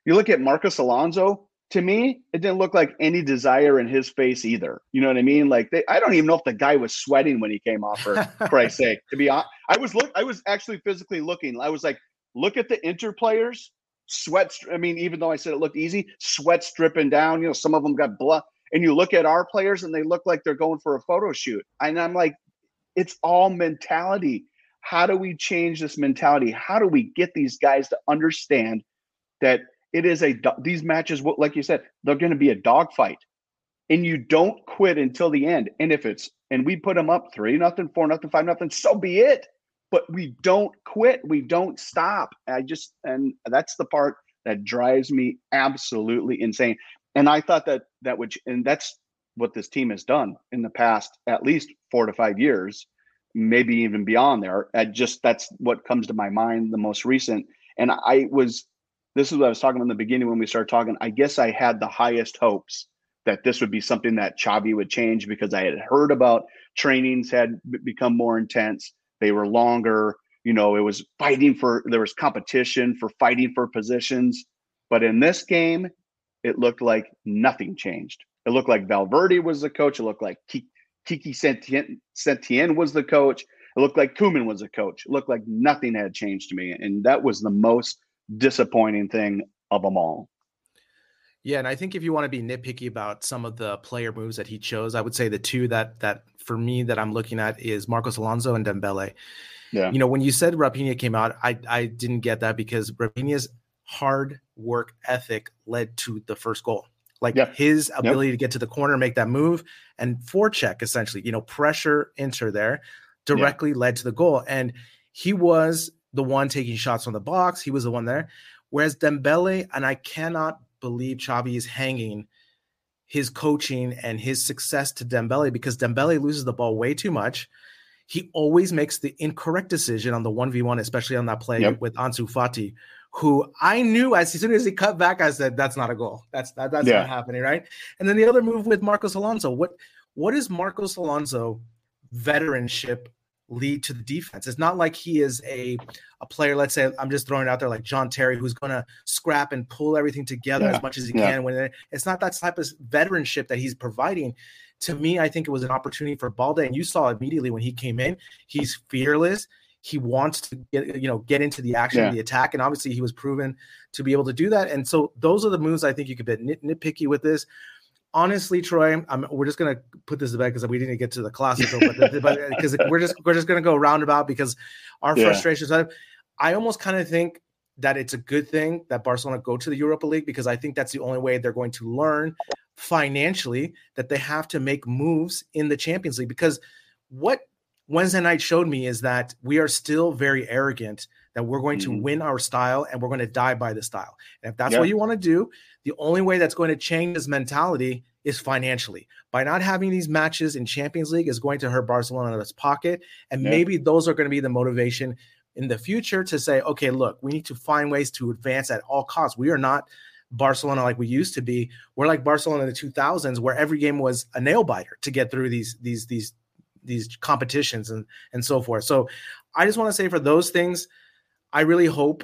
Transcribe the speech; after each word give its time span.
You 0.05 0.15
look 0.15 0.29
at 0.29 0.41
Marcos 0.41 0.77
Alonso. 0.77 1.47
To 1.71 1.81
me, 1.81 2.21
it 2.31 2.41
didn't 2.41 2.59
look 2.59 2.75
like 2.75 2.95
any 2.99 3.23
desire 3.23 3.79
in 3.79 3.87
his 3.87 4.09
face 4.09 4.45
either. 4.45 4.81
You 4.91 5.01
know 5.01 5.07
what 5.07 5.17
I 5.17 5.23
mean? 5.23 5.49
Like 5.49 5.69
they, 5.71 5.83
I 5.89 5.99
don't 5.99 6.13
even 6.13 6.27
know 6.27 6.35
if 6.35 6.43
the 6.45 6.53
guy 6.53 6.75
was 6.75 6.95
sweating 6.95 7.39
when 7.39 7.49
he 7.49 7.59
came 7.59 7.83
off. 7.83 7.99
For 8.01 8.23
Christ's 8.47 8.77
sake, 8.77 8.99
to 9.09 9.17
be 9.17 9.29
honest, 9.29 9.47
I 9.69 9.77
was 9.77 9.95
look. 9.95 10.11
I 10.15 10.23
was 10.23 10.43
actually 10.47 10.79
physically 10.85 11.21
looking. 11.21 11.59
I 11.59 11.69
was 11.69 11.83
like, 11.83 11.97
look 12.35 12.55
at 12.55 12.69
the 12.69 12.77
interplayers. 12.77 13.69
Sweat. 14.07 14.53
I 14.71 14.77
mean, 14.77 14.99
even 14.99 15.19
though 15.19 15.31
I 15.31 15.37
said 15.37 15.53
it 15.53 15.59
looked 15.59 15.77
easy, 15.77 16.07
sweat 16.19 16.63
stripping 16.63 17.09
down. 17.09 17.41
You 17.41 17.47
know, 17.47 17.53
some 17.53 17.73
of 17.73 17.81
them 17.81 17.95
got 17.95 18.19
blood. 18.19 18.43
And 18.71 18.83
you 18.83 18.93
look 18.93 19.13
at 19.13 19.25
our 19.25 19.45
players, 19.45 19.83
and 19.83 19.93
they 19.93 20.03
look 20.03 20.23
like 20.25 20.41
they're 20.43 20.53
going 20.53 20.79
for 20.79 20.95
a 20.95 21.01
photo 21.01 21.31
shoot. 21.33 21.63
And 21.81 21.99
I'm 21.99 22.13
like, 22.13 22.35
it's 22.95 23.17
all 23.23 23.49
mentality. 23.49 24.45
How 24.81 25.07
do 25.07 25.17
we 25.17 25.35
change 25.35 25.79
this 25.79 25.97
mentality? 25.97 26.51
How 26.51 26.79
do 26.79 26.87
we 26.87 27.11
get 27.15 27.33
these 27.33 27.57
guys 27.57 27.89
to 27.89 27.97
understand 28.07 28.83
that 29.41 29.61
it 29.93 30.05
is 30.05 30.23
a 30.23 30.35
these 30.59 30.83
matches 30.83 31.21
like 31.37 31.55
you 31.55 31.63
said 31.63 31.83
they're 32.03 32.15
going 32.15 32.31
to 32.31 32.37
be 32.37 32.49
a 32.49 32.55
dogfight. 32.55 33.17
And 33.89 34.05
you 34.05 34.17
don't 34.17 34.65
quit 34.65 34.97
until 34.97 35.29
the 35.29 35.45
end. 35.45 35.69
And 35.79 35.91
if 35.91 36.05
it's 36.05 36.29
and 36.51 36.65
we 36.65 36.75
put 36.75 36.95
them 36.95 37.09
up 37.09 37.33
three 37.33 37.57
nothing 37.57 37.89
four 37.95 38.07
nothing 38.07 38.29
five 38.29 38.45
nothing 38.45 38.69
so 38.69 38.95
be 38.95 39.19
it. 39.19 39.47
But 39.91 40.11
we 40.11 40.35
don't 40.41 40.71
quit. 40.83 41.21
We 41.23 41.41
don't 41.41 41.79
stop. 41.79 42.31
I 42.47 42.61
just 42.61 42.93
and 43.03 43.33
that's 43.45 43.75
the 43.75 43.85
part 43.85 44.17
that 44.43 44.63
drives 44.63 45.11
me 45.11 45.37
absolutely 45.51 46.41
insane. 46.41 46.77
And 47.15 47.29
i 47.29 47.39
thought 47.39 47.65
that 47.67 47.83
that 48.01 48.17
would 48.17 48.33
and 48.45 48.65
that's 48.65 48.99
what 49.35 49.53
this 49.53 49.67
team 49.67 49.89
has 49.89 50.03
done 50.03 50.35
in 50.51 50.61
the 50.61 50.69
past 50.69 51.17
at 51.27 51.43
least 51.43 51.69
four 51.91 52.05
to 52.05 52.13
five 52.13 52.39
years, 52.39 52.87
maybe 53.33 53.77
even 53.77 54.05
beyond 54.05 54.41
there. 54.41 54.67
I 54.73 54.85
just 54.85 55.21
that's 55.21 55.49
what 55.57 55.85
comes 55.85 56.07
to 56.07 56.13
my 56.13 56.29
mind 56.29 56.73
the 56.73 56.77
most 56.77 57.05
recent. 57.05 57.45
And 57.77 57.91
I 57.91 58.27
was, 58.31 58.65
this 59.15 59.31
is 59.31 59.37
what 59.37 59.47
I 59.47 59.49
was 59.49 59.59
talking 59.59 59.77
about 59.77 59.83
in 59.83 59.89
the 59.89 59.95
beginning 59.95 60.29
when 60.29 60.39
we 60.39 60.47
started 60.47 60.69
talking. 60.69 60.95
I 61.01 61.09
guess 61.09 61.37
I 61.37 61.51
had 61.51 61.79
the 61.79 61.87
highest 61.87 62.37
hopes 62.37 62.87
that 63.25 63.43
this 63.43 63.59
would 63.59 63.71
be 63.71 63.81
something 63.81 64.15
that 64.15 64.39
Xavi 64.39 64.75
would 64.75 64.89
change 64.89 65.27
because 65.27 65.53
I 65.53 65.63
had 65.63 65.79
heard 65.79 66.11
about 66.11 66.45
trainings 66.77 67.31
had 67.31 67.59
become 67.83 68.15
more 68.15 68.37
intense. 68.37 68.93
They 69.19 69.31
were 69.31 69.47
longer. 69.47 70.15
You 70.43 70.53
know, 70.53 70.75
it 70.75 70.81
was 70.81 71.05
fighting 71.17 71.55
for, 71.55 71.83
there 71.87 71.99
was 71.99 72.13
competition 72.13 72.95
for 72.99 73.09
fighting 73.19 73.51
for 73.53 73.67
positions. 73.67 74.45
But 74.89 75.03
in 75.03 75.19
this 75.19 75.43
game, 75.43 75.89
it 76.43 76.59
looked 76.59 76.81
like 76.81 77.11
nothing 77.25 77.75
changed. 77.75 78.23
It 78.45 78.51
looked 78.51 78.69
like 78.69 78.87
Valverde 78.87 79.39
was 79.39 79.61
the 79.61 79.69
coach. 79.69 79.99
It 79.99 80.03
looked 80.03 80.21
like 80.21 80.37
Quique 80.49 80.65
Setién 81.07 82.75
was 82.75 82.93
the 82.93 83.03
coach. 83.03 83.41
It 83.41 83.79
looked 83.79 83.97
like 83.97 84.15
Koeman 84.15 84.45
was 84.45 84.61
the 84.61 84.69
coach. 84.69 85.05
It 85.05 85.11
looked 85.11 85.29
like 85.29 85.41
nothing 85.47 85.95
had 85.95 86.13
changed 86.13 86.49
to 86.49 86.55
me. 86.55 86.71
And 86.71 87.03
that 87.03 87.21
was 87.21 87.41
the 87.41 87.49
most 87.49 87.99
disappointing 88.37 89.09
thing 89.09 89.41
of 89.71 89.81
them 89.81 89.97
all. 89.97 90.29
Yeah, 91.43 91.59
and 91.59 91.67
I 91.67 91.75
think 91.75 91.93
if 91.93 92.01
you 92.01 92.11
want 92.11 92.25
to 92.25 92.29
be 92.29 92.41
nitpicky 92.41 92.87
about 92.87 93.23
some 93.23 93.45
of 93.45 93.55
the 93.55 93.77
player 93.77 94.11
moves 94.11 94.37
that 94.37 94.47
he 94.47 94.57
chose, 94.57 94.95
I 94.95 95.01
would 95.01 95.13
say 95.13 95.27
the 95.29 95.37
two 95.37 95.67
that 95.67 95.99
that 95.99 96.23
for 96.43 96.57
me 96.57 96.81
that 96.83 96.97
I'm 96.97 97.13
looking 97.13 97.39
at 97.39 97.61
is 97.61 97.87
Marcos 97.87 98.17
Alonso 98.17 98.55
and 98.55 98.65
Dembele. 98.65 99.13
Yeah. 99.71 99.91
You 99.91 99.99
know, 99.99 100.07
when 100.07 100.21
you 100.21 100.31
said 100.31 100.55
Raphinha 100.55 100.97
came 100.97 101.13
out, 101.13 101.35
I 101.43 101.59
I 101.67 101.85
didn't 101.85 102.21
get 102.21 102.39
that 102.39 102.57
because 102.57 102.89
Raphinha's 102.91 103.47
hard 103.83 104.39
work 104.55 104.93
ethic 105.07 105.51
led 105.67 105.95
to 105.97 106.23
the 106.25 106.35
first 106.35 106.63
goal. 106.63 106.87
Like 107.21 107.35
yep. 107.35 107.55
his 107.55 107.91
ability 107.95 108.29
yep. 108.29 108.33
to 108.33 108.37
get 108.37 108.51
to 108.51 108.59
the 108.59 108.67
corner, 108.67 108.97
make 108.97 109.15
that 109.15 109.29
move, 109.29 109.63
and 109.97 110.17
forecheck 110.17 110.81
essentially, 110.81 111.23
you 111.25 111.31
know, 111.31 111.41
pressure 111.41 112.11
Inter 112.17 112.51
there 112.51 112.81
directly 113.25 113.69
yep. 113.69 113.77
led 113.77 113.95
to 113.97 114.03
the 114.03 114.11
goal. 114.11 114.43
And 114.47 114.73
he 115.11 115.33
was 115.33 115.91
the 116.13 116.23
one 116.23 116.49
taking 116.49 116.75
shots 116.75 117.07
on 117.07 117.13
the 117.13 117.19
box. 117.19 117.61
He 117.61 117.71
was 117.71 117.85
the 117.85 117.91
one 117.91 118.05
there. 118.05 118.29
Whereas 118.69 118.97
Dembele, 118.97 119.67
and 119.73 119.85
I 119.85 119.95
cannot 119.95 120.59
believe 120.81 121.17
Xavi 121.17 121.55
is 121.55 121.65
hanging 121.65 122.27
his 123.05 123.29
coaching 123.29 123.93
and 124.03 124.19
his 124.19 124.43
success 124.45 124.91
to 124.93 125.05
Dembele 125.05 125.53
because 125.53 125.77
Dembele 125.77 126.21
loses 126.21 126.43
the 126.43 126.53
ball 126.53 126.77
way 126.77 126.93
too 126.93 127.11
much. 127.11 127.49
He 128.07 128.29
always 128.33 128.73
makes 128.73 128.99
the 128.99 129.15
incorrect 129.19 129.69
decision 129.69 130.13
on 130.13 130.23
the 130.23 130.31
1v1, 130.31 130.79
especially 130.79 131.15
on 131.15 131.25
that 131.27 131.39
play 131.39 131.71
with 131.79 131.95
Ansu 131.95 132.29
Fati, 132.31 132.73
who 133.15 133.51
I 133.61 133.81
knew 133.81 134.15
as 134.15 134.31
soon 134.31 134.51
as 134.53 134.65
he 134.65 134.71
cut 134.71 134.97
back, 134.97 135.21
I 135.21 135.31
said, 135.31 135.55
that's 135.55 135.77
not 135.77 135.89
a 135.89 135.95
goal. 135.95 136.23
That's 136.31 136.51
that, 136.53 136.71
that's 136.71 136.87
yeah. 136.87 136.99
not 136.99 137.09
happening, 137.09 137.41
right? 137.41 137.65
And 137.99 138.09
then 138.09 138.17
the 138.17 138.25
other 138.25 138.41
move 138.41 138.67
with 138.67 138.81
Marcos 138.81 139.15
Alonso. 139.15 139.51
What 139.51 139.71
what 140.15 140.33
is 140.33 140.49
Marcos 140.49 140.97
Alonso 140.97 141.61
veteranship 142.13 143.07
lead 143.49 143.83
to 143.83 143.93
the 143.93 144.03
defense. 144.03 144.47
It's 144.47 144.57
not 144.57 144.77
like 144.77 144.95
he 144.95 145.21
is 145.21 145.41
a 145.47 145.77
a 146.21 146.25
player. 146.25 146.55
Let's 146.55 146.73
say 146.73 146.91
I'm 146.99 147.09
just 147.09 147.27
throwing 147.27 147.47
it 147.47 147.49
out 147.49 147.59
there 147.59 147.69
like 147.69 147.83
John 147.83 148.09
Terry, 148.09 148.37
who's 148.37 148.53
going 148.53 148.71
to 148.71 148.85
scrap 149.05 149.53
and 149.53 149.67
pull 149.69 149.97
everything 149.97 150.25
together 150.25 150.65
yeah. 150.65 150.75
as 150.75 150.81
much 150.81 150.97
as 150.97 151.07
he 151.07 151.17
yeah. 151.17 151.31
can. 151.31 151.43
When 151.43 151.69
it's 151.91 152.05
not 152.05 152.19
that 152.19 152.33
type 152.33 152.57
of 152.57 152.67
veteranship 152.89 153.47
that 153.47 153.59
he's 153.59 153.75
providing. 153.75 154.35
To 154.81 154.93
me, 154.93 155.19
I 155.19 155.29
think 155.29 155.47
it 155.47 155.51
was 155.51 155.63
an 155.63 155.71
opportunity 155.71 156.17
for 156.17 156.29
Balde, 156.29 156.59
and 156.59 156.75
you 156.75 156.83
saw 156.83 157.07
immediately 157.07 157.49
when 157.49 157.61
he 157.61 157.71
came 157.71 157.97
in. 157.97 158.17
He's 158.45 158.77
fearless. 158.89 159.47
He 159.85 159.97
wants 159.99 160.41
to 160.41 160.55
get 160.71 160.99
you 161.01 161.07
know 161.07 161.19
get 161.19 161.41
into 161.41 161.61
the 161.61 161.75
action, 161.75 162.03
yeah. 162.03 162.11
the 162.11 162.19
attack, 162.19 162.53
and 162.53 162.61
obviously 162.61 162.93
he 162.93 163.01
was 163.01 163.11
proven 163.11 163.55
to 163.93 164.03
be 164.03 164.11
able 164.11 164.25
to 164.25 164.33
do 164.33 164.49
that. 164.49 164.69
And 164.69 164.87
so 164.87 165.11
those 165.17 165.45
are 165.45 165.49
the 165.49 165.59
moves 165.59 165.83
I 165.83 165.93
think 165.93 166.09
you 166.09 166.15
could 166.15 166.25
be 166.25 166.37
nit- 166.37 166.63
nitpicky 166.63 167.07
with 167.07 167.21
this 167.21 167.45
honestly, 168.15 168.61
Troy, 168.61 169.03
I'm, 169.09 169.25
we're 169.29 169.45
just 169.45 169.59
gonna 169.59 169.75
put 170.07 170.17
this 170.19 170.31
to 170.31 170.37
bed 170.37 170.49
because 170.53 170.65
we 170.65 170.79
didn't 170.79 170.97
get 170.97 171.11
to 171.11 171.21
the 171.21 171.29
classical, 171.29 171.79
but 171.81 172.11
because 172.11 172.73
uh, 172.73 172.85
we're 172.89 172.99
just 172.99 173.13
we're 173.23 173.33
just 173.33 173.45
gonna 173.45 173.61
go 173.61 173.75
roundabout 173.75 174.27
because 174.27 174.55
our 175.03 175.15
yeah. 175.15 175.25
frustrations. 175.25 175.71
I 176.39 176.53
almost 176.53 176.79
kind 176.79 176.97
of 176.97 177.07
think 177.07 177.41
that 177.77 177.97
it's 177.97 178.13
a 178.13 178.17
good 178.17 178.49
thing 178.49 178.85
that 178.89 179.03
Barcelona 179.03 179.41
go 179.41 179.57
to 179.57 179.69
the 179.69 179.75
Europa 179.75 180.07
League 180.07 180.25
because 180.25 180.47
I 180.47 180.55
think 180.55 180.75
that's 180.75 180.91
the 180.91 180.99
only 180.99 181.19
way 181.19 181.37
they're 181.37 181.51
going 181.51 181.71
to 181.71 181.93
learn 181.93 182.35
financially 182.77 183.73
that 183.95 184.09
they 184.09 184.17
have 184.17 184.47
to 184.49 184.59
make 184.59 184.87
moves 184.87 185.43
in 185.53 185.67
the 185.67 185.77
Champions 185.77 186.19
League 186.19 186.29
because 186.29 186.59
what 187.09 187.41
Wednesday 187.87 188.21
night 188.21 188.41
showed 188.41 188.67
me 188.67 188.87
is 188.87 189.01
that 189.01 189.35
we 189.43 189.59
are 189.59 189.67
still 189.67 190.11
very 190.11 190.49
arrogant 190.49 191.07
that 191.35 191.43
we're 191.43 191.59
going 191.59 191.79
mm-hmm. 191.79 191.95
to 191.95 192.01
win 192.01 192.21
our 192.21 192.39
style 192.39 192.87
and 192.91 193.01
we're 193.01 193.09
going 193.09 193.19
to 193.19 193.27
die 193.27 193.53
by 193.53 193.73
the 193.73 193.83
style. 193.83 194.17
And 194.41 194.51
if 194.51 194.57
that's 194.57 194.71
yep. 194.71 194.79
what 194.79 194.89
you 194.89 194.97
want 194.97 195.11
to 195.11 195.17
do, 195.17 195.51
the 195.83 195.93
only 195.97 196.21
way 196.21 196.37
that's 196.37 196.55
going 196.55 196.69
to 196.69 196.75
change 196.75 197.15
this 197.15 197.27
mentality 197.27 198.03
is 198.23 198.39
financially. 198.39 199.07
By 199.31 199.43
not 199.43 199.61
having 199.61 199.91
these 199.91 200.09
matches 200.09 200.55
in 200.55 200.65
Champions 200.65 201.11
League 201.11 201.27
is 201.27 201.39
going 201.39 201.59
to 201.59 201.69
hurt 201.69 201.87
Barcelona 201.87 202.33
in 202.33 202.41
its 202.41 202.51
pocket. 202.51 203.01
And 203.29 203.43
yep. 203.43 203.51
maybe 203.51 203.77
those 203.77 204.07
are 204.07 204.13
going 204.13 204.25
to 204.25 204.31
be 204.31 204.39
the 204.39 204.49
motivation 204.49 205.15
in 205.55 205.67
the 205.67 205.77
future 205.77 206.23
to 206.23 206.39
say, 206.39 206.61
okay, 206.61 206.89
look, 206.89 207.19
we 207.21 207.31
need 207.31 207.45
to 207.45 207.55
find 207.55 207.91
ways 207.91 208.11
to 208.11 208.31
advance 208.31 208.71
at 208.71 208.81
all 208.87 209.03
costs. 209.03 209.37
We 209.37 209.49
are 209.49 209.57
not 209.57 209.87
Barcelona 210.31 210.83
like 210.83 210.97
we 210.97 211.07
used 211.07 211.35
to 211.35 211.41
be. 211.41 211.69
We're 211.95 212.07
like 212.07 212.23
Barcelona 212.23 212.63
in 212.63 212.69
the 212.69 212.75
2000s, 212.75 213.39
where 213.39 213.55
every 213.55 213.77
game 213.77 213.99
was 213.99 214.25
a 214.33 214.41
nail 214.41 214.63
biter 214.63 214.97
to 215.01 215.11
get 215.11 215.31
through 215.31 215.49
these 215.49 215.77
these 215.81 216.07
these 216.07 216.33
these 216.85 217.17
competitions 217.17 217.89
and 217.89 218.05
and 218.33 218.43
so 218.43 218.61
forth. 218.61 218.83
So 218.83 219.07
I 219.55 219.65
just 219.65 219.77
want 219.77 219.89
to 219.89 219.93
say 219.93 220.07
for 220.07 220.19
those 220.19 220.49
things, 220.49 220.87
I 221.53 221.61
really 221.61 221.85
hope 221.85 222.23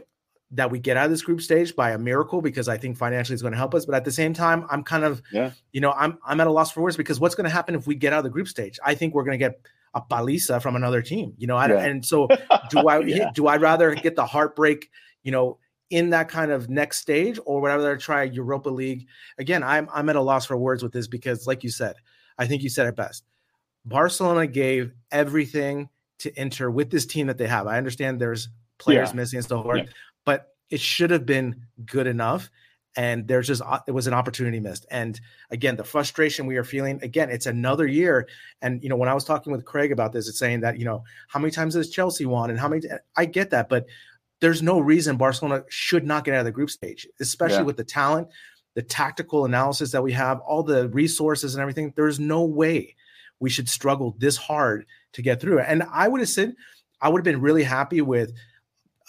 that 0.52 0.70
we 0.70 0.80
get 0.80 0.98
out 0.98 1.06
of 1.06 1.12
this 1.12 1.22
group 1.22 1.42
stage 1.42 1.76
by 1.76 1.92
a 1.92 1.98
miracle 1.98 2.42
because 2.42 2.68
I 2.68 2.78
think 2.78 2.98
financially 2.98 3.34
it's 3.34 3.42
going 3.42 3.54
to 3.54 3.58
help 3.58 3.74
us. 3.74 3.86
But 3.86 3.96
at 3.96 4.04
the 4.04 4.12
same 4.12 4.34
time, 4.34 4.66
I'm 4.70 4.84
kind 4.84 5.06
of, 5.06 5.22
yeah. 5.32 5.52
you 5.72 5.80
know, 5.80 5.92
I'm 5.92 6.18
I'm 6.26 6.42
at 6.42 6.48
a 6.48 6.52
loss 6.52 6.72
for 6.72 6.82
words 6.82 6.98
because 6.98 7.20
what's 7.20 7.36
going 7.36 7.46
to 7.46 7.52
happen 7.52 7.74
if 7.76 7.88
we 7.88 7.96
get 7.96 8.14
out 8.14 8.20
of 8.20 8.24
the 8.26 8.30
group 8.30 8.48
stage? 8.48 8.78
I 8.86 8.96
think 8.96 9.14
we're 9.14 9.24
going 9.24 9.40
to 9.40 9.44
get 9.46 9.62
a 9.94 10.02
paliza 10.02 10.62
from 10.62 10.76
another 10.76 11.02
team, 11.02 11.34
you 11.38 11.48
know. 11.48 11.56
I, 11.56 11.68
yeah. 11.68 11.80
And 11.80 12.06
so, 12.06 12.28
do 12.70 12.88
I 12.88 13.00
yeah. 13.06 13.32
do 13.34 13.48
I 13.48 13.58
rather 13.58 13.96
get 13.96 14.16
the 14.16 14.26
heartbreak, 14.26 14.90
you 15.24 15.32
know, 15.32 15.58
in 15.90 16.10
that 16.10 16.28
kind 16.28 16.52
of 16.52 16.70
next 16.70 17.00
stage, 17.00 17.40
or 17.46 17.62
would 17.62 17.72
I 17.72 17.76
rather 17.76 17.98
try 17.98 18.24
Europa 18.24 18.70
League 18.70 19.08
again? 19.38 19.64
I'm 19.64 19.88
I'm 19.94 20.10
at 20.10 20.18
a 20.18 20.22
loss 20.22 20.46
for 20.46 20.58
words 20.58 20.84
with 20.84 20.92
this 20.92 21.08
because, 21.08 21.48
like 21.48 21.64
you 21.64 21.70
said, 21.70 21.96
I 22.38 22.46
think 22.46 22.62
you 22.62 22.70
said 22.70 22.88
it 22.88 22.96
best. 22.96 23.24
Barcelona 23.86 24.48
gave 24.48 24.94
everything 25.12 25.90
to 26.20 26.42
Inter 26.42 26.70
with 26.70 26.92
this 26.92 27.06
team 27.06 27.28
that 27.28 27.38
they 27.38 27.48
have. 27.48 27.68
I 27.68 27.78
understand 27.78 28.20
there's 28.20 28.50
players 28.78 29.10
yeah. 29.10 29.16
missing 29.16 29.38
and 29.38 29.48
so 29.48 29.64
forth, 29.64 29.80
yeah. 29.80 29.92
but 30.26 30.54
it 30.70 30.80
should 30.80 31.12
have 31.12 31.26
been 31.26 31.64
good 31.86 32.08
enough. 32.08 32.50
And 32.98 33.26
there's 33.26 33.48
just 33.48 33.62
uh, 33.62 33.80
it 33.88 33.92
was 33.92 34.08
an 34.08 34.14
opportunity 34.14 34.60
missed. 34.60 34.86
And 34.92 35.20
again, 35.50 35.78
the 35.78 35.84
frustration 35.84 36.46
we 36.46 36.58
are 36.58 36.64
feeling. 36.66 37.00
Again, 37.02 37.30
it's 37.30 37.46
another 37.46 37.88
year. 37.88 38.28
And 38.62 38.84
you 38.84 38.90
know, 38.90 38.98
when 38.98 39.08
I 39.08 39.14
was 39.14 39.24
talking 39.24 39.54
with 39.54 39.64
Craig 39.64 39.94
about 39.94 40.12
this, 40.12 40.28
it's 40.28 40.38
saying 40.38 40.60
that 40.62 40.78
you 40.78 40.84
know 40.84 41.04
how 41.30 41.40
many 41.40 41.52
times 41.52 41.74
has 41.76 41.90
Chelsea 41.90 42.26
won 42.26 42.50
and 42.50 42.60
how 42.60 42.68
many. 42.68 42.84
I 43.16 43.26
get 43.26 43.52
that, 43.52 43.70
but 43.70 43.86
there's 44.42 44.62
no 44.62 44.80
reason 44.80 45.16
Barcelona 45.16 45.64
should 45.70 46.06
not 46.06 46.26
get 46.26 46.34
out 46.34 46.42
of 46.42 46.46
the 46.46 46.52
group 46.52 46.70
stage, 46.70 47.08
especially 47.22 47.58
yeah. 47.58 47.64
with 47.64 47.78
the 47.78 47.84
talent, 47.86 48.28
the 48.76 48.82
tactical 48.82 49.46
analysis 49.46 49.92
that 49.92 50.04
we 50.04 50.12
have, 50.12 50.40
all 50.42 50.64
the 50.64 50.90
resources 50.90 51.56
and 51.56 51.62
everything. 51.62 51.94
There's 51.96 52.20
no 52.20 52.44
way 52.44 52.96
we 53.42 53.50
should 53.50 53.68
struggle 53.68 54.16
this 54.20 54.38
hard 54.38 54.86
to 55.14 55.22
get 55.22 55.42
through. 55.42 55.60
And 55.60 55.84
I 55.92 56.08
would 56.08 56.22
have 56.22 56.30
said, 56.30 56.54
I 57.02 57.10
would 57.10 57.20
have 57.20 57.26
been 57.26 57.42
really 57.42 57.64
happy 57.64 58.00
with 58.00 58.32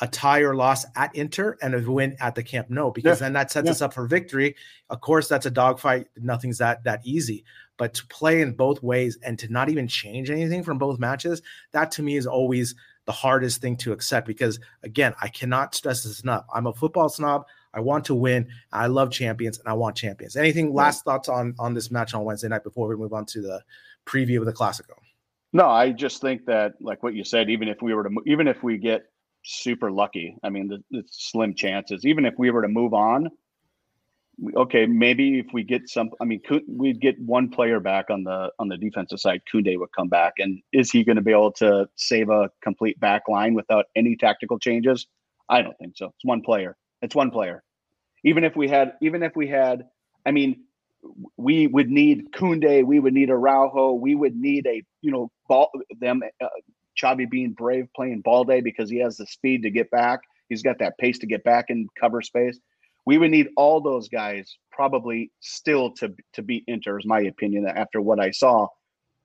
a 0.01 0.09
tie 0.09 0.40
or 0.40 0.57
loss 0.57 0.85
at 0.97 1.14
Inter 1.14 1.57
and 1.62 1.75
a 1.75 1.90
win 1.90 2.16
at 2.18 2.35
the 2.35 2.42
Camp 2.42 2.71
Nou, 2.71 2.90
because 2.90 3.21
yeah. 3.21 3.27
then 3.27 3.35
that 3.35 3.53
sets 3.53 3.66
yeah. 3.66 3.71
us 3.71 3.83
up 3.83 3.95
for 3.95 4.07
victory. 4.07 4.57
Of 4.90 5.01
course, 5.01 5.29
that's 5.29 5.47
a 5.47 5.51
dogfight. 5.51 6.09
Nothing's 6.16 6.59
that 6.59 6.83
that 6.85 7.03
easy. 7.05 7.45
But 7.77 7.95
to 7.95 8.07
play 8.07 8.40
in 8.40 8.55
both 8.55 8.83
ways 8.83 9.18
and 9.23 9.38
to 9.38 9.53
not 9.53 9.68
even 9.68 9.87
change 9.87 10.31
anything 10.31 10.64
from 10.64 10.79
both 10.79 10.99
matches, 10.99 11.42
that 11.73 11.90
to 11.92 12.03
me 12.03 12.16
is 12.16 12.27
always 12.27 12.75
the 13.05 13.12
hardest 13.12 13.61
thing 13.61 13.77
to 13.77 13.92
accept. 13.92 14.27
Because 14.27 14.59
again, 14.83 15.14
I 15.21 15.29
cannot 15.29 15.75
stress 15.75 16.03
this 16.03 16.21
enough. 16.21 16.47
I'm 16.53 16.66
a 16.66 16.73
football 16.73 17.09
snob. 17.09 17.45
I 17.75 17.81
want 17.81 18.05
to 18.07 18.14
win. 18.14 18.49
I 18.73 18.87
love 18.87 19.11
champions, 19.11 19.59
and 19.59 19.68
I 19.68 19.73
want 19.75 19.97
champions. 19.97 20.37
Anything 20.37 20.75
last 20.75 21.05
thoughts 21.05 21.29
on 21.29 21.55
on 21.59 21.75
this 21.75 21.90
match 21.90 22.14
on 22.14 22.25
Wednesday 22.25 22.49
night 22.49 22.64
before 22.64 22.88
we 22.88 22.97
move 22.97 23.12
on 23.12 23.27
to 23.27 23.40
the 23.40 23.62
preview 24.06 24.38
of 24.38 24.46
the 24.46 24.52
Classico? 24.52 24.94
No, 25.52 25.68
I 25.68 25.90
just 25.90 26.20
think 26.20 26.46
that, 26.46 26.74
like 26.80 27.02
what 27.02 27.14
you 27.14 27.24
said, 27.24 27.50
even 27.50 27.68
if 27.68 27.82
we 27.82 27.94
were 27.94 28.04
to, 28.04 28.10
even 28.26 28.48
if 28.48 28.62
we 28.62 28.78
get 28.78 29.04
super 29.44 29.90
lucky, 29.90 30.36
I 30.42 30.48
mean, 30.48 30.68
the, 30.68 30.82
the 30.90 31.04
slim 31.10 31.54
chances. 31.54 32.06
Even 32.06 32.24
if 32.24 32.34
we 32.38 32.50
were 32.50 32.62
to 32.62 32.68
move 32.68 32.94
on, 32.94 33.28
okay, 34.56 34.86
maybe 34.86 35.38
if 35.38 35.46
we 35.52 35.62
get 35.62 35.88
some, 35.88 36.10
I 36.20 36.24
mean, 36.24 36.40
we'd 36.68 37.00
get 37.00 37.20
one 37.20 37.50
player 37.50 37.80
back 37.80 38.08
on 38.10 38.24
the 38.24 38.50
on 38.58 38.68
the 38.68 38.76
defensive 38.76 39.20
side. 39.20 39.42
Koundé 39.52 39.78
would 39.78 39.92
come 39.94 40.08
back, 40.08 40.34
and 40.38 40.62
is 40.72 40.90
he 40.90 41.04
going 41.04 41.16
to 41.16 41.22
be 41.22 41.32
able 41.32 41.52
to 41.52 41.88
save 41.96 42.30
a 42.30 42.50
complete 42.62 42.98
back 42.98 43.28
line 43.28 43.54
without 43.54 43.86
any 43.94 44.16
tactical 44.16 44.58
changes? 44.58 45.06
I 45.48 45.60
don't 45.60 45.76
think 45.78 45.96
so. 45.96 46.06
It's 46.06 46.24
one 46.24 46.40
player. 46.40 46.76
It's 47.02 47.14
one 47.14 47.30
player. 47.30 47.62
Even 48.24 48.44
if 48.44 48.56
we 48.56 48.68
had, 48.68 48.94
even 49.02 49.22
if 49.22 49.36
we 49.36 49.48
had, 49.48 49.88
I 50.24 50.30
mean, 50.30 50.64
we 51.36 51.66
would 51.66 51.90
need 51.90 52.32
Koundé, 52.32 52.84
we 52.84 53.00
would 53.00 53.14
need 53.14 53.30
Araujo, 53.30 53.92
we 53.92 54.14
would 54.14 54.36
need 54.36 54.66
a 54.66 54.82
you 55.00 55.10
know 55.10 55.30
ball 55.48 55.70
them 56.00 56.22
uh, 56.42 57.14
being 57.30 57.52
brave 57.52 57.88
playing 57.94 58.20
Balde 58.20 58.62
because 58.62 58.90
he 58.90 58.98
has 58.98 59.16
the 59.16 59.26
speed 59.26 59.62
to 59.62 59.70
get 59.70 59.90
back. 59.90 60.20
He's 60.48 60.62
got 60.62 60.78
that 60.78 60.98
pace 60.98 61.18
to 61.20 61.26
get 61.26 61.42
back 61.44 61.66
and 61.70 61.88
cover 61.98 62.22
space. 62.22 62.58
We 63.04 63.18
would 63.18 63.30
need 63.30 63.48
all 63.56 63.80
those 63.80 64.08
guys 64.08 64.56
probably 64.70 65.30
still 65.40 65.92
to 65.94 66.14
to 66.34 66.42
beat 66.42 66.64
Inter, 66.66 66.98
is 66.98 67.06
my 67.06 67.20
opinion 67.20 67.66
after 67.66 68.00
what 68.00 68.20
I 68.20 68.30
saw, 68.30 68.68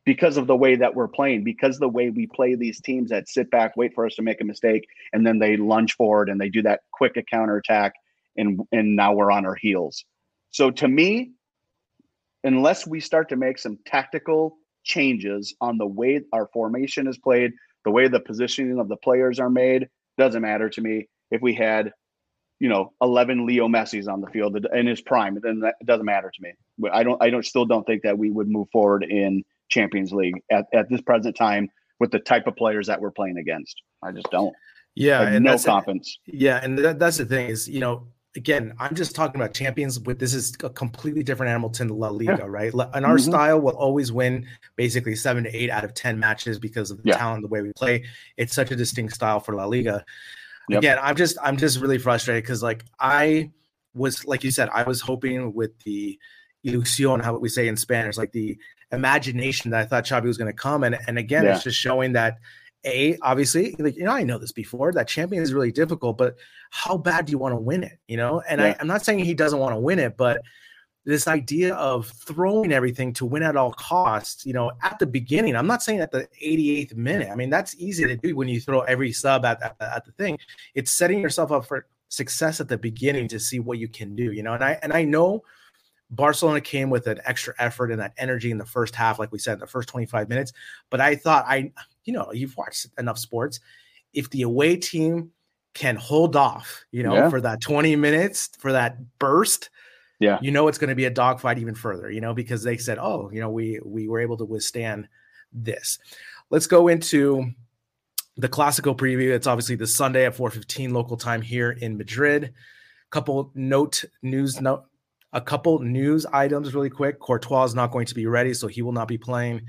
because 0.05 0.37
of 0.37 0.47
the 0.47 0.55
way 0.55 0.77
that 0.77 0.95
we're 0.95 1.07
playing, 1.07 1.43
because 1.43 1.77
the 1.77 1.89
way 1.89 2.09
we 2.09 2.27
play 2.27 2.55
these 2.55 2.81
teams 2.81 3.09
that 3.09 3.27
sit 3.27 3.51
back, 3.51 3.75
wait 3.75 3.93
for 3.93 4.05
us 4.05 4.15
to 4.15 4.21
make 4.21 4.41
a 4.41 4.45
mistake, 4.45 4.87
and 5.13 5.27
then 5.27 5.37
they 5.37 5.57
lunge 5.57 5.93
forward 5.93 6.29
and 6.29 6.39
they 6.39 6.49
do 6.49 6.61
that 6.63 6.81
quick 6.91 7.23
counter 7.29 7.57
attack, 7.57 7.93
and 8.35 8.61
and 8.71 8.95
now 8.95 9.13
we're 9.13 9.31
on 9.31 9.45
our 9.45 9.55
heels. 9.55 10.03
So 10.49 10.71
to 10.71 10.87
me, 10.87 11.33
unless 12.43 12.88
we 12.88 13.00
start 13.00 13.30
to 13.30 13.36
make 13.36 13.58
some 13.58 13.78
tactical 13.86 14.58
changes 14.84 15.56
on 15.62 15.78
the 15.78 15.86
way 15.86 16.21
our 16.34 16.47
formation 16.54 17.08
is 17.08 17.17
played, 17.17 17.52
the 17.84 17.91
way 17.91 18.08
the 18.08 18.19
positioning 18.19 18.80
of 18.80 18.88
the 18.88 18.97
players 18.97 19.39
are 19.39 19.50
made, 19.50 19.88
doesn't 20.17 20.41
matter 20.41 20.69
to 20.69 20.82
me. 20.82 21.08
If 21.30 21.41
we 21.41 21.54
had, 21.54 21.91
you 22.60 22.69
know, 22.69 22.93
11 23.02 23.45
Leo 23.45 23.67
Messi's 23.67 24.08
on 24.08 24.21
the 24.21 24.28
field 24.28 24.58
in 24.73 24.88
his 24.88 25.02
prime, 25.02 25.39
then 25.41 25.60
that 25.60 25.76
doesn't 25.86 26.06
matter 26.06 26.32
to 26.34 26.41
me. 26.41 26.54
I 26.91 27.04
don't, 27.04 27.21
I 27.21 27.30
don't, 27.30 27.45
still 27.45 27.65
don't 27.65 27.86
think 27.86 28.04
that 28.04 28.17
we 28.17 28.32
would 28.32 28.47
move 28.47 28.67
forward 28.71 29.04
in 29.04 29.43
Champions 29.69 30.12
League 30.12 30.36
at, 30.52 30.65
at 30.73 30.89
this 30.89 31.02
present 31.02 31.36
time 31.36 31.69
with 32.00 32.12
the 32.12 32.19
type 32.19 32.47
of 32.47 32.56
players 32.56 32.88
that 32.88 33.02
we're 33.02 33.12
playing 33.12 33.38
against. 33.38 33.82
I 34.04 34.12
just 34.12 34.30
don't. 34.32 34.54
Yeah, 34.95 35.21
and 35.21 35.45
no 35.45 35.60
confidence. 35.60 36.17
yeah, 36.26 36.60
and 36.63 36.80
that, 36.80 36.97
that's 36.97 37.17
the 37.17 37.26
thing 37.26 37.50
is, 37.50 37.69
you 37.69 37.80
know, 37.80 38.08
again, 38.38 38.73
I'm 38.80 38.95
just 38.95 39.15
talking 39.15 39.41
about 39.41 39.54
champions. 39.54 40.00
With 40.00 40.19
this 40.19 40.34
is 40.34 40.56
a 40.63 40.69
completely 40.69 41.23
different 41.23 41.50
animal 41.50 41.69
to 41.71 41.84
La 41.86 42.10
Liga, 42.10 42.38
yeah. 42.39 42.45
right? 42.47 42.71
And 42.71 43.06
our 43.06 43.15
mm-hmm. 43.15 43.32
style 43.32 43.60
will 43.60 43.76
always 43.76 44.12
win 44.12 44.47
basically 44.78 45.15
seven 45.15 45.43
to 45.43 45.54
eight 45.54 45.69
out 45.69 45.84
of 45.84 45.93
ten 45.93 46.19
matches 46.19 46.60
because 46.60 46.91
of 46.91 46.97
the 47.04 47.10
yeah. 47.10 47.17
talent, 47.17 47.41
the 47.41 47.50
way 47.50 47.62
we 47.62 47.73
play. 47.73 48.06
It's 48.38 48.56
such 48.56 48.71
a 48.71 48.76
distinct 48.76 49.13
style 49.15 49.41
for 49.41 49.56
La 49.56 49.65
Liga. 49.65 50.06
Yep. 50.69 50.78
Again, 50.78 51.00
I'm 51.02 51.15
just 51.15 51.38
I'm 51.43 51.58
just 51.58 51.80
really 51.80 51.97
frustrated 51.97 52.43
because 52.43 52.63
like 52.63 52.86
I 53.00 53.52
was 53.93 54.26
like 54.26 54.43
you 54.43 54.52
said, 54.52 54.69
I 54.69 54.84
was 54.84 55.02
hoping 55.02 55.54
with 55.54 55.78
the 55.80 56.17
ilusión, 56.65 57.21
how 57.23 57.38
we 57.38 57.50
say 57.50 57.67
in 57.67 57.76
Spanish, 57.76 58.17
like 58.17 58.32
the 58.32 58.58
imagination 58.91 59.71
that 59.71 59.82
I 59.82 59.86
thought 59.86 60.06
Xavi 60.06 60.26
was 60.26 60.38
going 60.38 60.52
to 60.52 60.58
come, 60.58 60.84
and 60.84 60.97
and 61.08 61.17
again, 61.17 61.43
yeah. 61.43 61.56
it's 61.56 61.63
just 61.63 61.78
showing 61.78 62.13
that 62.13 62.38
a 62.88 63.17
obviously 63.21 63.76
like 63.80 63.95
you 63.95 64.04
know 64.04 64.12
i 64.12 64.23
know 64.23 64.38
this 64.38 64.52
before 64.52 64.91
that 64.93 65.08
champion 65.08 65.43
is 65.43 65.54
really 65.54 65.71
difficult 65.71 66.17
but 66.17 66.36
how 66.71 66.97
bad 66.97 67.26
do 67.26 67.32
you 67.32 67.38
want 67.38 67.52
to 67.52 67.60
win 67.60 67.84
it 67.84 68.00
you 68.08 68.17
know? 68.17 68.41
And 68.47 68.62
yeah. 68.62 68.67
I, 68.67 68.76
i'm 68.80 68.88
not 68.88 69.04
saying 69.04 69.19
he 69.19 69.34
doesn't 69.34 69.60
want 69.60 69.76
to 69.76 69.80
win 69.80 70.00
it 70.00 70.17
but 70.17 70.41
this 71.06 71.28
idea 71.28 71.73
of 71.76 72.08
throwing 72.08 72.73
everything 72.73 73.13
to 73.13 73.26
win 73.26 73.43
at 73.43 73.56
all 73.56 73.73
costs 73.73 74.45
you 74.45 74.54
know 74.54 74.71
at 74.84 74.97
the 75.00 75.06
beginning 75.06 75.56
i'm 75.56 75.67
not 75.67 75.84
saying 75.84 76.00
at 76.00 76.12
the 76.12 76.28
88th 76.43 76.95
minute 76.95 77.30
i 77.30 77.36
mean 77.36 77.50
that's 77.50 77.76
easy 77.78 78.06
to 78.06 78.15
do 78.15 78.36
when 78.36 78.47
you 78.47 78.62
throw 78.62 78.82
every 78.82 79.12
sub 79.12 79.45
at, 79.45 79.62
at, 79.62 79.76
at 79.80 80.06
the 80.06 80.12
thing. 80.13 80.38
It's 80.73 80.91
setting 80.91 81.19
yourself 81.19 81.52
up 81.52 81.65
for 81.65 81.86
success 82.10 82.62
at 82.62 82.69
the 82.69 82.78
beginning 82.78 83.28
to 83.28 83.39
see 83.39 83.60
what 83.60 83.80
you 83.80 83.89
can 83.89 84.15
do 84.15 84.32
you 84.32 84.43
know? 84.43 84.54
And 84.54 84.63
i 84.63 84.80
and 84.82 84.93
i 84.93 85.04
know 85.04 85.43
Barcelona 86.10 86.62
came 86.62 86.89
with 86.89 87.08
an 87.08 87.20
extra 87.26 87.54
effort 87.60 87.91
and 87.91 88.00
that 88.00 88.13
energy 88.17 88.52
in 88.52 88.58
the 88.58 88.65
first 88.65 88.96
half, 88.96 89.20
like 89.20 89.32
we 89.32 89.39
said, 89.39 89.54
in 89.54 89.60
the 89.60 89.67
first 89.67 89.89
25 89.89 90.30
minutes. 90.30 90.54
But 90.89 91.02
I 91.02 91.15
thought 91.15 91.46
I 91.48 91.72
you 92.08 92.13
know, 92.13 92.32
you've 92.34 92.58
watched 92.58 92.88
enough 92.98 93.20
sports. 93.20 93.60
If 94.13 94.30
the 94.32 94.43
away 94.43 94.78
team 94.78 95.32
can 95.74 95.96
hold 95.98 96.36
off, 96.36 96.86
you 96.91 97.04
know, 97.04 97.13
yeah. 97.13 97.30
for 97.30 97.41
that 97.41 97.62
20 97.62 97.96
minutes, 97.98 98.50
for 98.58 98.72
that 98.72 98.98
burst, 99.20 99.70
yeah, 100.20 100.39
you 100.41 100.50
know 100.50 100.67
it's 100.67 100.80
going 100.80 100.89
to 100.89 100.96
be 100.96 101.06
a 101.06 101.12
dogfight 101.12 101.60
even 101.60 101.76
further, 101.76 102.10
you 102.10 102.22
know, 102.22 102.34
because 102.34 102.63
they 102.63 102.78
said, 102.78 102.98
oh, 102.98 103.30
you 103.32 103.39
know, 103.39 103.52
we 103.52 103.80
we 103.86 104.08
were 104.08 104.20
able 104.20 104.38
to 104.38 104.46
withstand 104.46 105.08
this. 105.54 106.00
Let's 106.50 106.65
go 106.65 106.88
into 106.88 107.52
the 108.38 108.48
classical 108.48 108.96
preview. 108.96 109.32
It's 109.36 109.46
obviously 109.46 109.76
the 109.76 109.86
Sunday 109.86 110.26
at 110.26 110.36
4:15 110.36 110.91
local 110.91 111.17
time 111.17 111.41
here 111.41 111.72
in 111.72 111.98
Madrid. 111.98 112.54
Couple 113.12 113.52
note 113.54 114.04
news 114.24 114.60
note 114.60 114.86
a 115.33 115.41
couple 115.41 115.79
news 115.79 116.25
items 116.25 116.73
really 116.73 116.89
quick. 116.89 117.19
Courtois 117.19 117.65
is 117.65 117.75
not 117.75 117.91
going 117.91 118.05
to 118.05 118.15
be 118.15 118.25
ready, 118.25 118.53
so 118.53 118.67
he 118.67 118.81
will 118.81 118.93
not 118.93 119.07
be 119.07 119.17
playing. 119.17 119.61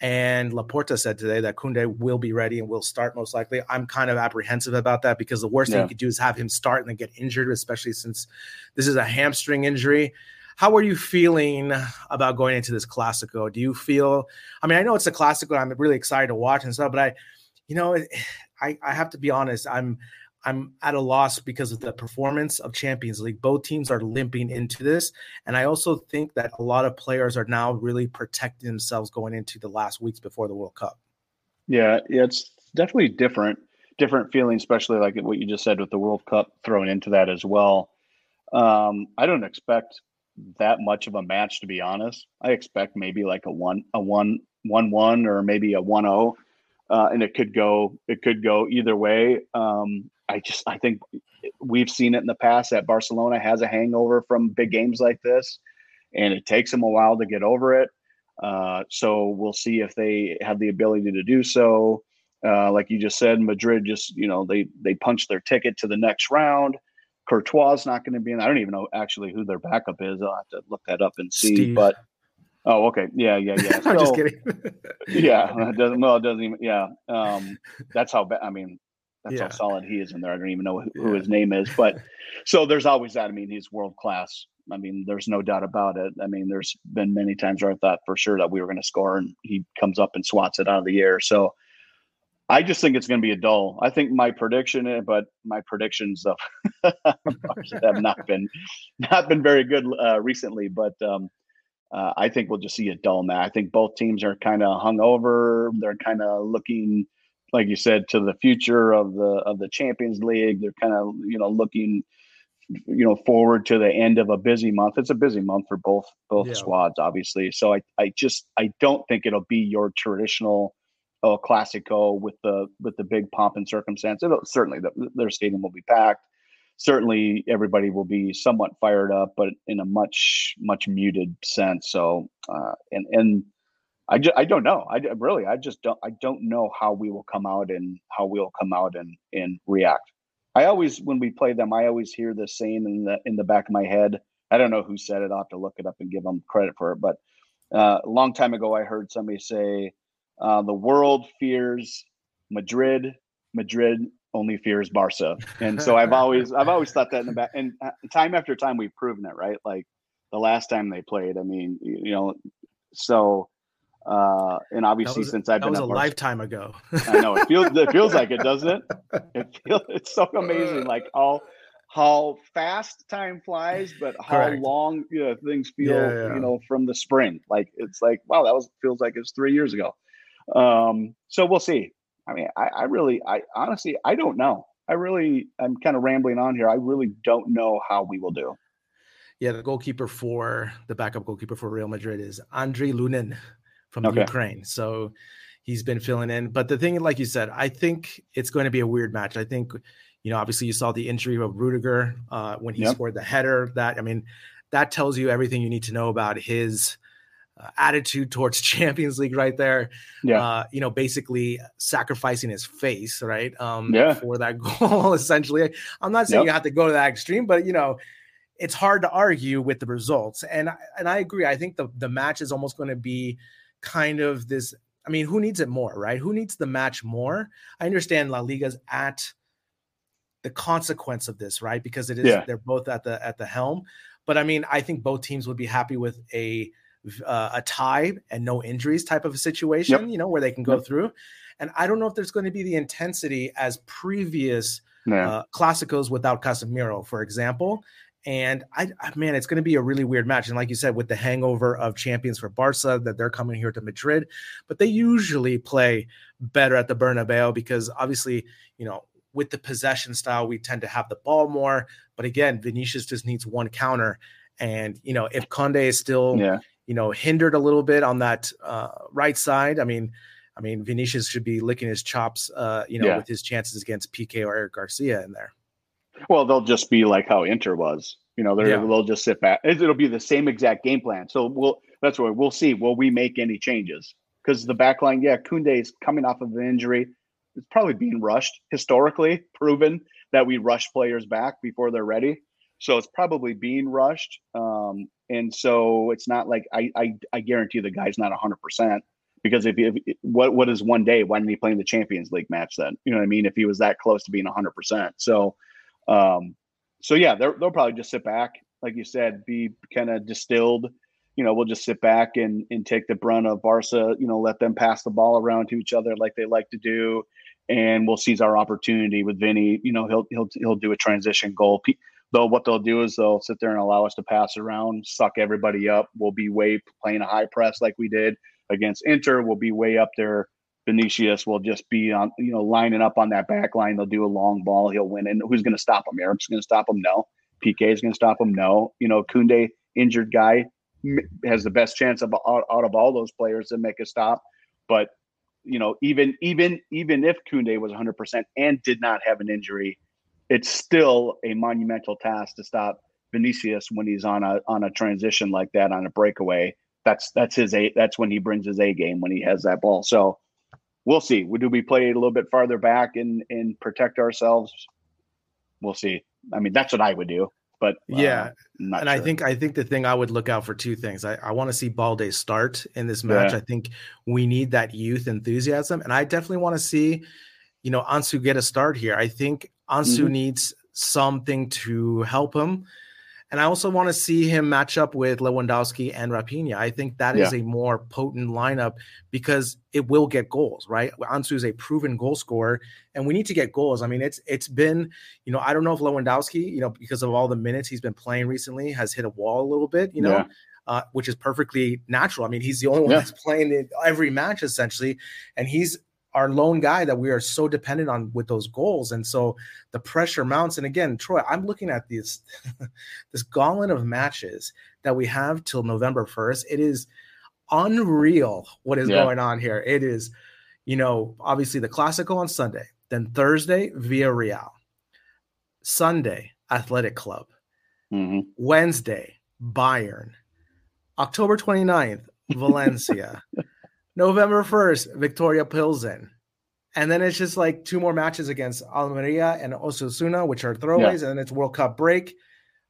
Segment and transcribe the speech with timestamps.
[0.00, 3.62] And Laporta said today that Koundé will be ready and will start most likely.
[3.70, 5.76] I'm kind of apprehensive about that because the worst yeah.
[5.76, 8.26] thing you could do is have him start and then get injured, especially since
[8.74, 10.12] this is a hamstring injury.
[10.56, 11.72] How are you feeling
[12.10, 13.50] about going into this Classico?
[13.50, 14.26] Do you feel?
[14.62, 15.58] I mean, I know it's a Classico.
[15.58, 17.14] I'm really excited to watch and stuff, but I,
[17.68, 17.96] you know,
[18.60, 19.66] I I have to be honest.
[19.66, 19.98] I'm
[20.46, 23.42] I'm at a loss because of the performance of Champions League.
[23.42, 25.12] Both teams are limping into this.
[25.44, 29.34] And I also think that a lot of players are now really protecting themselves going
[29.34, 31.00] into the last weeks before the World Cup.
[31.66, 33.58] Yeah, it's definitely different,
[33.98, 37.28] different feeling, especially like what you just said with the World Cup thrown into that
[37.28, 37.90] as well.
[38.52, 40.00] Um, I don't expect
[40.60, 42.24] that much of a match to be honest.
[42.40, 46.36] I expect maybe like a one, a one, one, one, or maybe a one zero.
[46.88, 49.40] Uh, and it could go it could go either way.
[49.54, 51.00] Um, I just I think
[51.60, 55.20] we've seen it in the past that Barcelona has a hangover from big games like
[55.22, 55.58] this,
[56.14, 57.90] and it takes them a while to get over it.
[58.42, 62.02] Uh, so we'll see if they have the ability to do so.
[62.46, 65.86] Uh, like you just said, Madrid just you know they they punched their ticket to
[65.86, 66.76] the next round.
[67.28, 68.40] Courtois is not going to be in.
[68.40, 70.20] I don't even know actually who their backup is.
[70.22, 71.56] I'll have to look that up and see.
[71.56, 71.74] Steve.
[71.74, 71.96] But
[72.66, 73.80] oh, okay, yeah, yeah, yeah.
[73.80, 74.40] So, I'm just kidding.
[75.08, 76.00] yeah, it doesn't.
[76.00, 76.58] Well, it doesn't even.
[76.60, 77.58] Yeah, um,
[77.94, 78.40] that's how bad.
[78.42, 78.78] I mean,
[79.24, 79.44] that's yeah.
[79.44, 80.32] how solid he is in there.
[80.32, 81.96] I don't even know who, who his name is, but
[82.44, 83.28] so there's always that.
[83.28, 84.46] I mean, he's world class.
[84.70, 86.12] I mean, there's no doubt about it.
[86.20, 88.80] I mean, there's been many times where I thought for sure that we were going
[88.80, 91.20] to score, and he comes up and swats it out of the air.
[91.20, 91.54] So
[92.48, 93.78] I just think it's going to be a dull.
[93.82, 96.36] I think my prediction, eh, but my predictions of
[96.82, 98.48] have not been
[99.10, 100.68] not been very good uh, recently.
[100.68, 101.28] But um,
[101.92, 103.46] uh, I think we'll just see a dull match.
[103.46, 105.70] I think both teams are kind of hung over.
[105.78, 107.06] They're kind of looking
[107.52, 110.60] like you said, to the future of the of the Champions League.
[110.60, 112.02] They're kind of you know looking
[112.68, 114.94] you know forward to the end of a busy month.
[114.98, 116.54] It's a busy month for both both yeah.
[116.54, 117.52] squads, obviously.
[117.52, 120.74] So I I just I don't think it'll be your traditional
[121.24, 124.22] El Clasico with the with the big pomp and circumstance.
[124.22, 126.22] It'll, certainly the, their stadium will be packed.
[126.76, 131.90] Certainly everybody will be somewhat fired up, but in a much much muted sense.
[131.90, 133.44] So uh, and and
[134.08, 134.84] I, just, I don't know.
[134.88, 138.26] I really, I just don't, I don't know how we will come out and how
[138.26, 140.12] we'll come out and, and react.
[140.54, 143.44] I always, when we play them, I always hear the saying in the, in the
[143.44, 144.20] back of my head.
[144.50, 145.32] I don't know who said it.
[145.32, 147.00] I'll have to look it up and give them credit for it.
[147.00, 147.16] But
[147.74, 149.92] uh, a long time ago, I heard somebody say,
[150.40, 152.04] uh, the world fears
[152.48, 153.12] Madrid,
[153.54, 154.06] Madrid
[154.36, 155.36] only fears Barca.
[155.60, 158.54] And so I've always, I've always thought that in the back and uh, time after
[158.54, 159.58] time, we've proven it, right?
[159.64, 159.86] Like
[160.32, 162.34] the last time they played, I mean, you know,
[162.94, 163.48] so
[164.06, 166.74] uh, and obviously, was, since I've been was a lifetime ago.
[167.08, 168.82] I know it feels it feels like it, doesn't it?
[169.34, 170.84] It feels it's so amazing.
[170.84, 171.40] Like how
[171.88, 174.62] how fast time flies, but how Correct.
[174.62, 176.34] long you know, things feel, Yeah, yeah.
[176.34, 177.40] you know, from the spring.
[177.50, 179.94] Like it's like, wow, that was feels like it's three years ago.
[180.54, 181.92] Um, so we'll see.
[182.26, 184.66] I mean, I, I really, I honestly, I don't know.
[184.88, 186.68] I really, I'm kind of rambling on here.
[186.68, 188.54] I really don't know how we will do.
[189.40, 193.36] Yeah, the goalkeeper for the backup goalkeeper for Real Madrid is Andriy Lunin
[193.90, 194.20] from Okay.
[194.20, 194.64] Ukraine.
[194.64, 195.12] So
[195.62, 196.48] he's been filling in.
[196.48, 199.36] But the thing, like you said, I think it's going to be a weird match.
[199.36, 199.72] I think,
[200.22, 202.94] you know, obviously you saw the injury of Rudiger uh, when he Yep.
[202.94, 203.72] scored the header.
[203.74, 204.24] That I mean,
[204.70, 206.96] that tells you everything you need to know about his
[207.58, 209.90] uh, attitude towards Champions League right there.
[210.22, 210.42] Yeah.
[210.42, 213.58] Uh, you know, basically sacrificing his face, right?
[213.60, 214.14] Um, Yeah.
[214.14, 215.74] for that goal, essentially.
[216.00, 216.46] I'm not saying Yep.
[216.46, 217.98] you have to go to that extreme, but you know,
[218.58, 220.42] it's hard to argue with the results.
[220.42, 221.44] And I- and I agree.
[221.46, 223.38] I think the the match is almost going to be
[223.82, 224.74] kind of this.
[225.06, 226.18] I mean, who needs it more, right?
[226.18, 227.48] Who needs the match more?
[227.78, 229.32] I understand La Liga's at
[230.42, 231.82] the consequence of this, right?
[231.82, 232.44] Because it is Yeah.
[232.46, 233.82] they're both at the at the helm.
[234.26, 236.70] But I mean, I think both teams would be happy with a
[237.24, 240.62] uh, a tie and no injuries type of a situation, you know, where they can
[240.62, 240.86] go Yep.
[240.86, 241.12] through.
[241.58, 245.28] And I don't know if there's going to be the intensity as previous Yeah.
[245.30, 247.82] uh, Clásicos without Casemiro, for example.
[248.26, 250.48] And I, I man, it's going to be a really weird match.
[250.48, 253.70] And like you said, with the hangover of champions for Barca, that they're coming here
[253.70, 254.26] to Madrid,
[254.66, 256.08] but they usually play
[256.40, 258.44] better at the Bernabeu because obviously,
[258.78, 261.86] you know, with the possession style, we tend to have the ball more.
[262.16, 264.18] But again, Vinicius just needs one counter.
[264.58, 266.58] And you know, if Koundé is still, yeah.
[266.86, 270.12] You know, hindered a little bit on that uh, right side, I mean,
[270.56, 273.16] I mean, Vinicius should be licking his chops, uh, you know, Yeah.
[273.18, 275.52] with his chances against Piqué or Eric Garcia in there.
[276.30, 278.16] Well, they'll just be like how Inter was.
[278.36, 278.76] You know, they're, Yeah.
[278.86, 279.60] they'll just sit back.
[279.64, 281.28] It- It'll be the same exact game plan.
[281.28, 282.74] So we'll that's what we'll see.
[282.74, 284.14] Will we make any changes?
[284.44, 287.06] Because the back line, yeah, Koundé is coming off of an injury.
[287.56, 288.52] It's probably being rushed.
[288.70, 290.00] Historically proven
[290.32, 292.42] that we rush players back before they're ready.
[292.78, 294.38] So it's probably being rushed.
[294.54, 299.04] Um, and so it's not like I I, I guarantee the guy's not hundred percent.
[299.42, 301.22] Because if, if what what is one day?
[301.22, 302.96] Why didn't he play in the Champions League match then?
[303.04, 303.46] You know what I mean?
[303.46, 305.54] If he was that close to being hundred percent, so
[306.08, 306.56] um,
[307.02, 310.88] so yeah, they'll probably just sit back, like you said, be kind of distilled.
[311.36, 314.16] You know, we'll just sit back and and take the brunt of Barca.
[314.18, 316.78] You know, let them pass the ball around to each other like they like to
[316.78, 317.22] do,
[317.68, 319.80] and we'll seize our opportunity with Vinny.
[319.84, 321.82] You know, he'll he'll he'll do a transition goal.
[322.32, 325.32] Though what they'll do is they'll sit there and allow us to pass around, suck
[325.38, 326.08] everybody up.
[326.18, 328.34] We'll be way playing a high press like we did
[328.70, 329.42] against Inter.
[329.42, 330.48] We'll be way up there.
[330.86, 333.96] Vinicius will just be on, you know, lining up on that back line.
[333.96, 334.90] They'll do a long ball.
[334.90, 335.26] He'll win.
[335.26, 336.18] And who's going to stop him?
[336.20, 337.00] Eric's going to stop him?
[337.00, 337.26] No.
[337.64, 338.54] Piqué is going to stop him?
[338.54, 338.92] No.
[339.00, 340.66] You know, Koundé, injured guy,
[341.44, 344.42] has the best chance of out, out of all those players to make a stop.
[344.88, 345.08] But
[345.64, 349.50] you know, even even even if Koundé was 100 percent and did not have an
[349.50, 349.98] injury,
[350.48, 353.00] it's still a monumental task to stop
[353.32, 356.74] Vinicius when he's on a on a transition like that on a breakaway.
[357.04, 359.80] That's that's his a that's when he brings his A game when he has that
[359.80, 360.02] ball.
[360.02, 360.38] So
[361.04, 361.44] we'll see.
[361.44, 364.72] Do we play it a little bit farther back and and protect ourselves?
[365.80, 366.24] We'll see.
[366.52, 367.50] I mean, that's what I would do.
[367.80, 370.74] But uh, Yeah, and I think I think the thing I would look out for
[370.74, 371.24] two things.
[371.24, 373.52] I, I want to see Balde start in this match.
[373.52, 373.58] Yeah.
[373.58, 373.90] I think
[374.26, 377.24] we need that youth enthusiasm, and I definitely want to see,
[377.82, 379.14] you know, Ansu get a start here.
[379.14, 380.30] I think Ansu Mhm.
[380.30, 382.84] needs something to help him,
[383.50, 386.74] and I also want to see him match up with Lewandowski and Raphinha.
[386.74, 388.94] I think that is a more potent lineup
[389.30, 390.86] because it will get goals.
[390.88, 392.80] Right, Ansu is a proven goal scorer,
[393.14, 394.02] and we need to get goals.
[394.02, 395.10] I mean, it's it's been
[395.44, 398.00] you know, I don't know if Lewandowski, you know, because of all the minutes he's
[398.00, 400.46] been playing recently, has hit a wall a little bit, you know, Yeah.
[400.88, 402.46] uh, which is perfectly natural.
[402.46, 403.18] I mean, he's the only one Yeah.
[403.18, 405.18] that's playing in every match essentially,
[405.56, 405.98] and he's
[406.36, 409.56] our lone guy that we are so dependent on with those goals, and so
[409.92, 410.76] the pressure mounts.
[410.76, 412.42] And again, Troy, I'm looking at this
[413.32, 414.72] this gauntlet of matches
[415.02, 416.66] that we have till November first.
[416.70, 417.06] It is
[417.72, 419.24] unreal what is Yeah.
[419.24, 419.82] going on here.
[419.86, 420.30] It is,
[420.84, 424.70] you know, obviously the Classical on Sunday, then Thursday, Villarreal,
[425.82, 427.46] Sunday, Athletic Club.
[428.12, 428.46] Mhm.
[428.56, 430.30] Wednesday, Bayern.
[431.18, 433.42] October 29th, Valencia.
[434.16, 436.30] November 1st, Viktoria Pilsen.
[436.96, 441.22] And then it's just like two more matches against Almeria and Osasuna, which are throwaways,
[441.22, 442.34] and then it's World Cup break.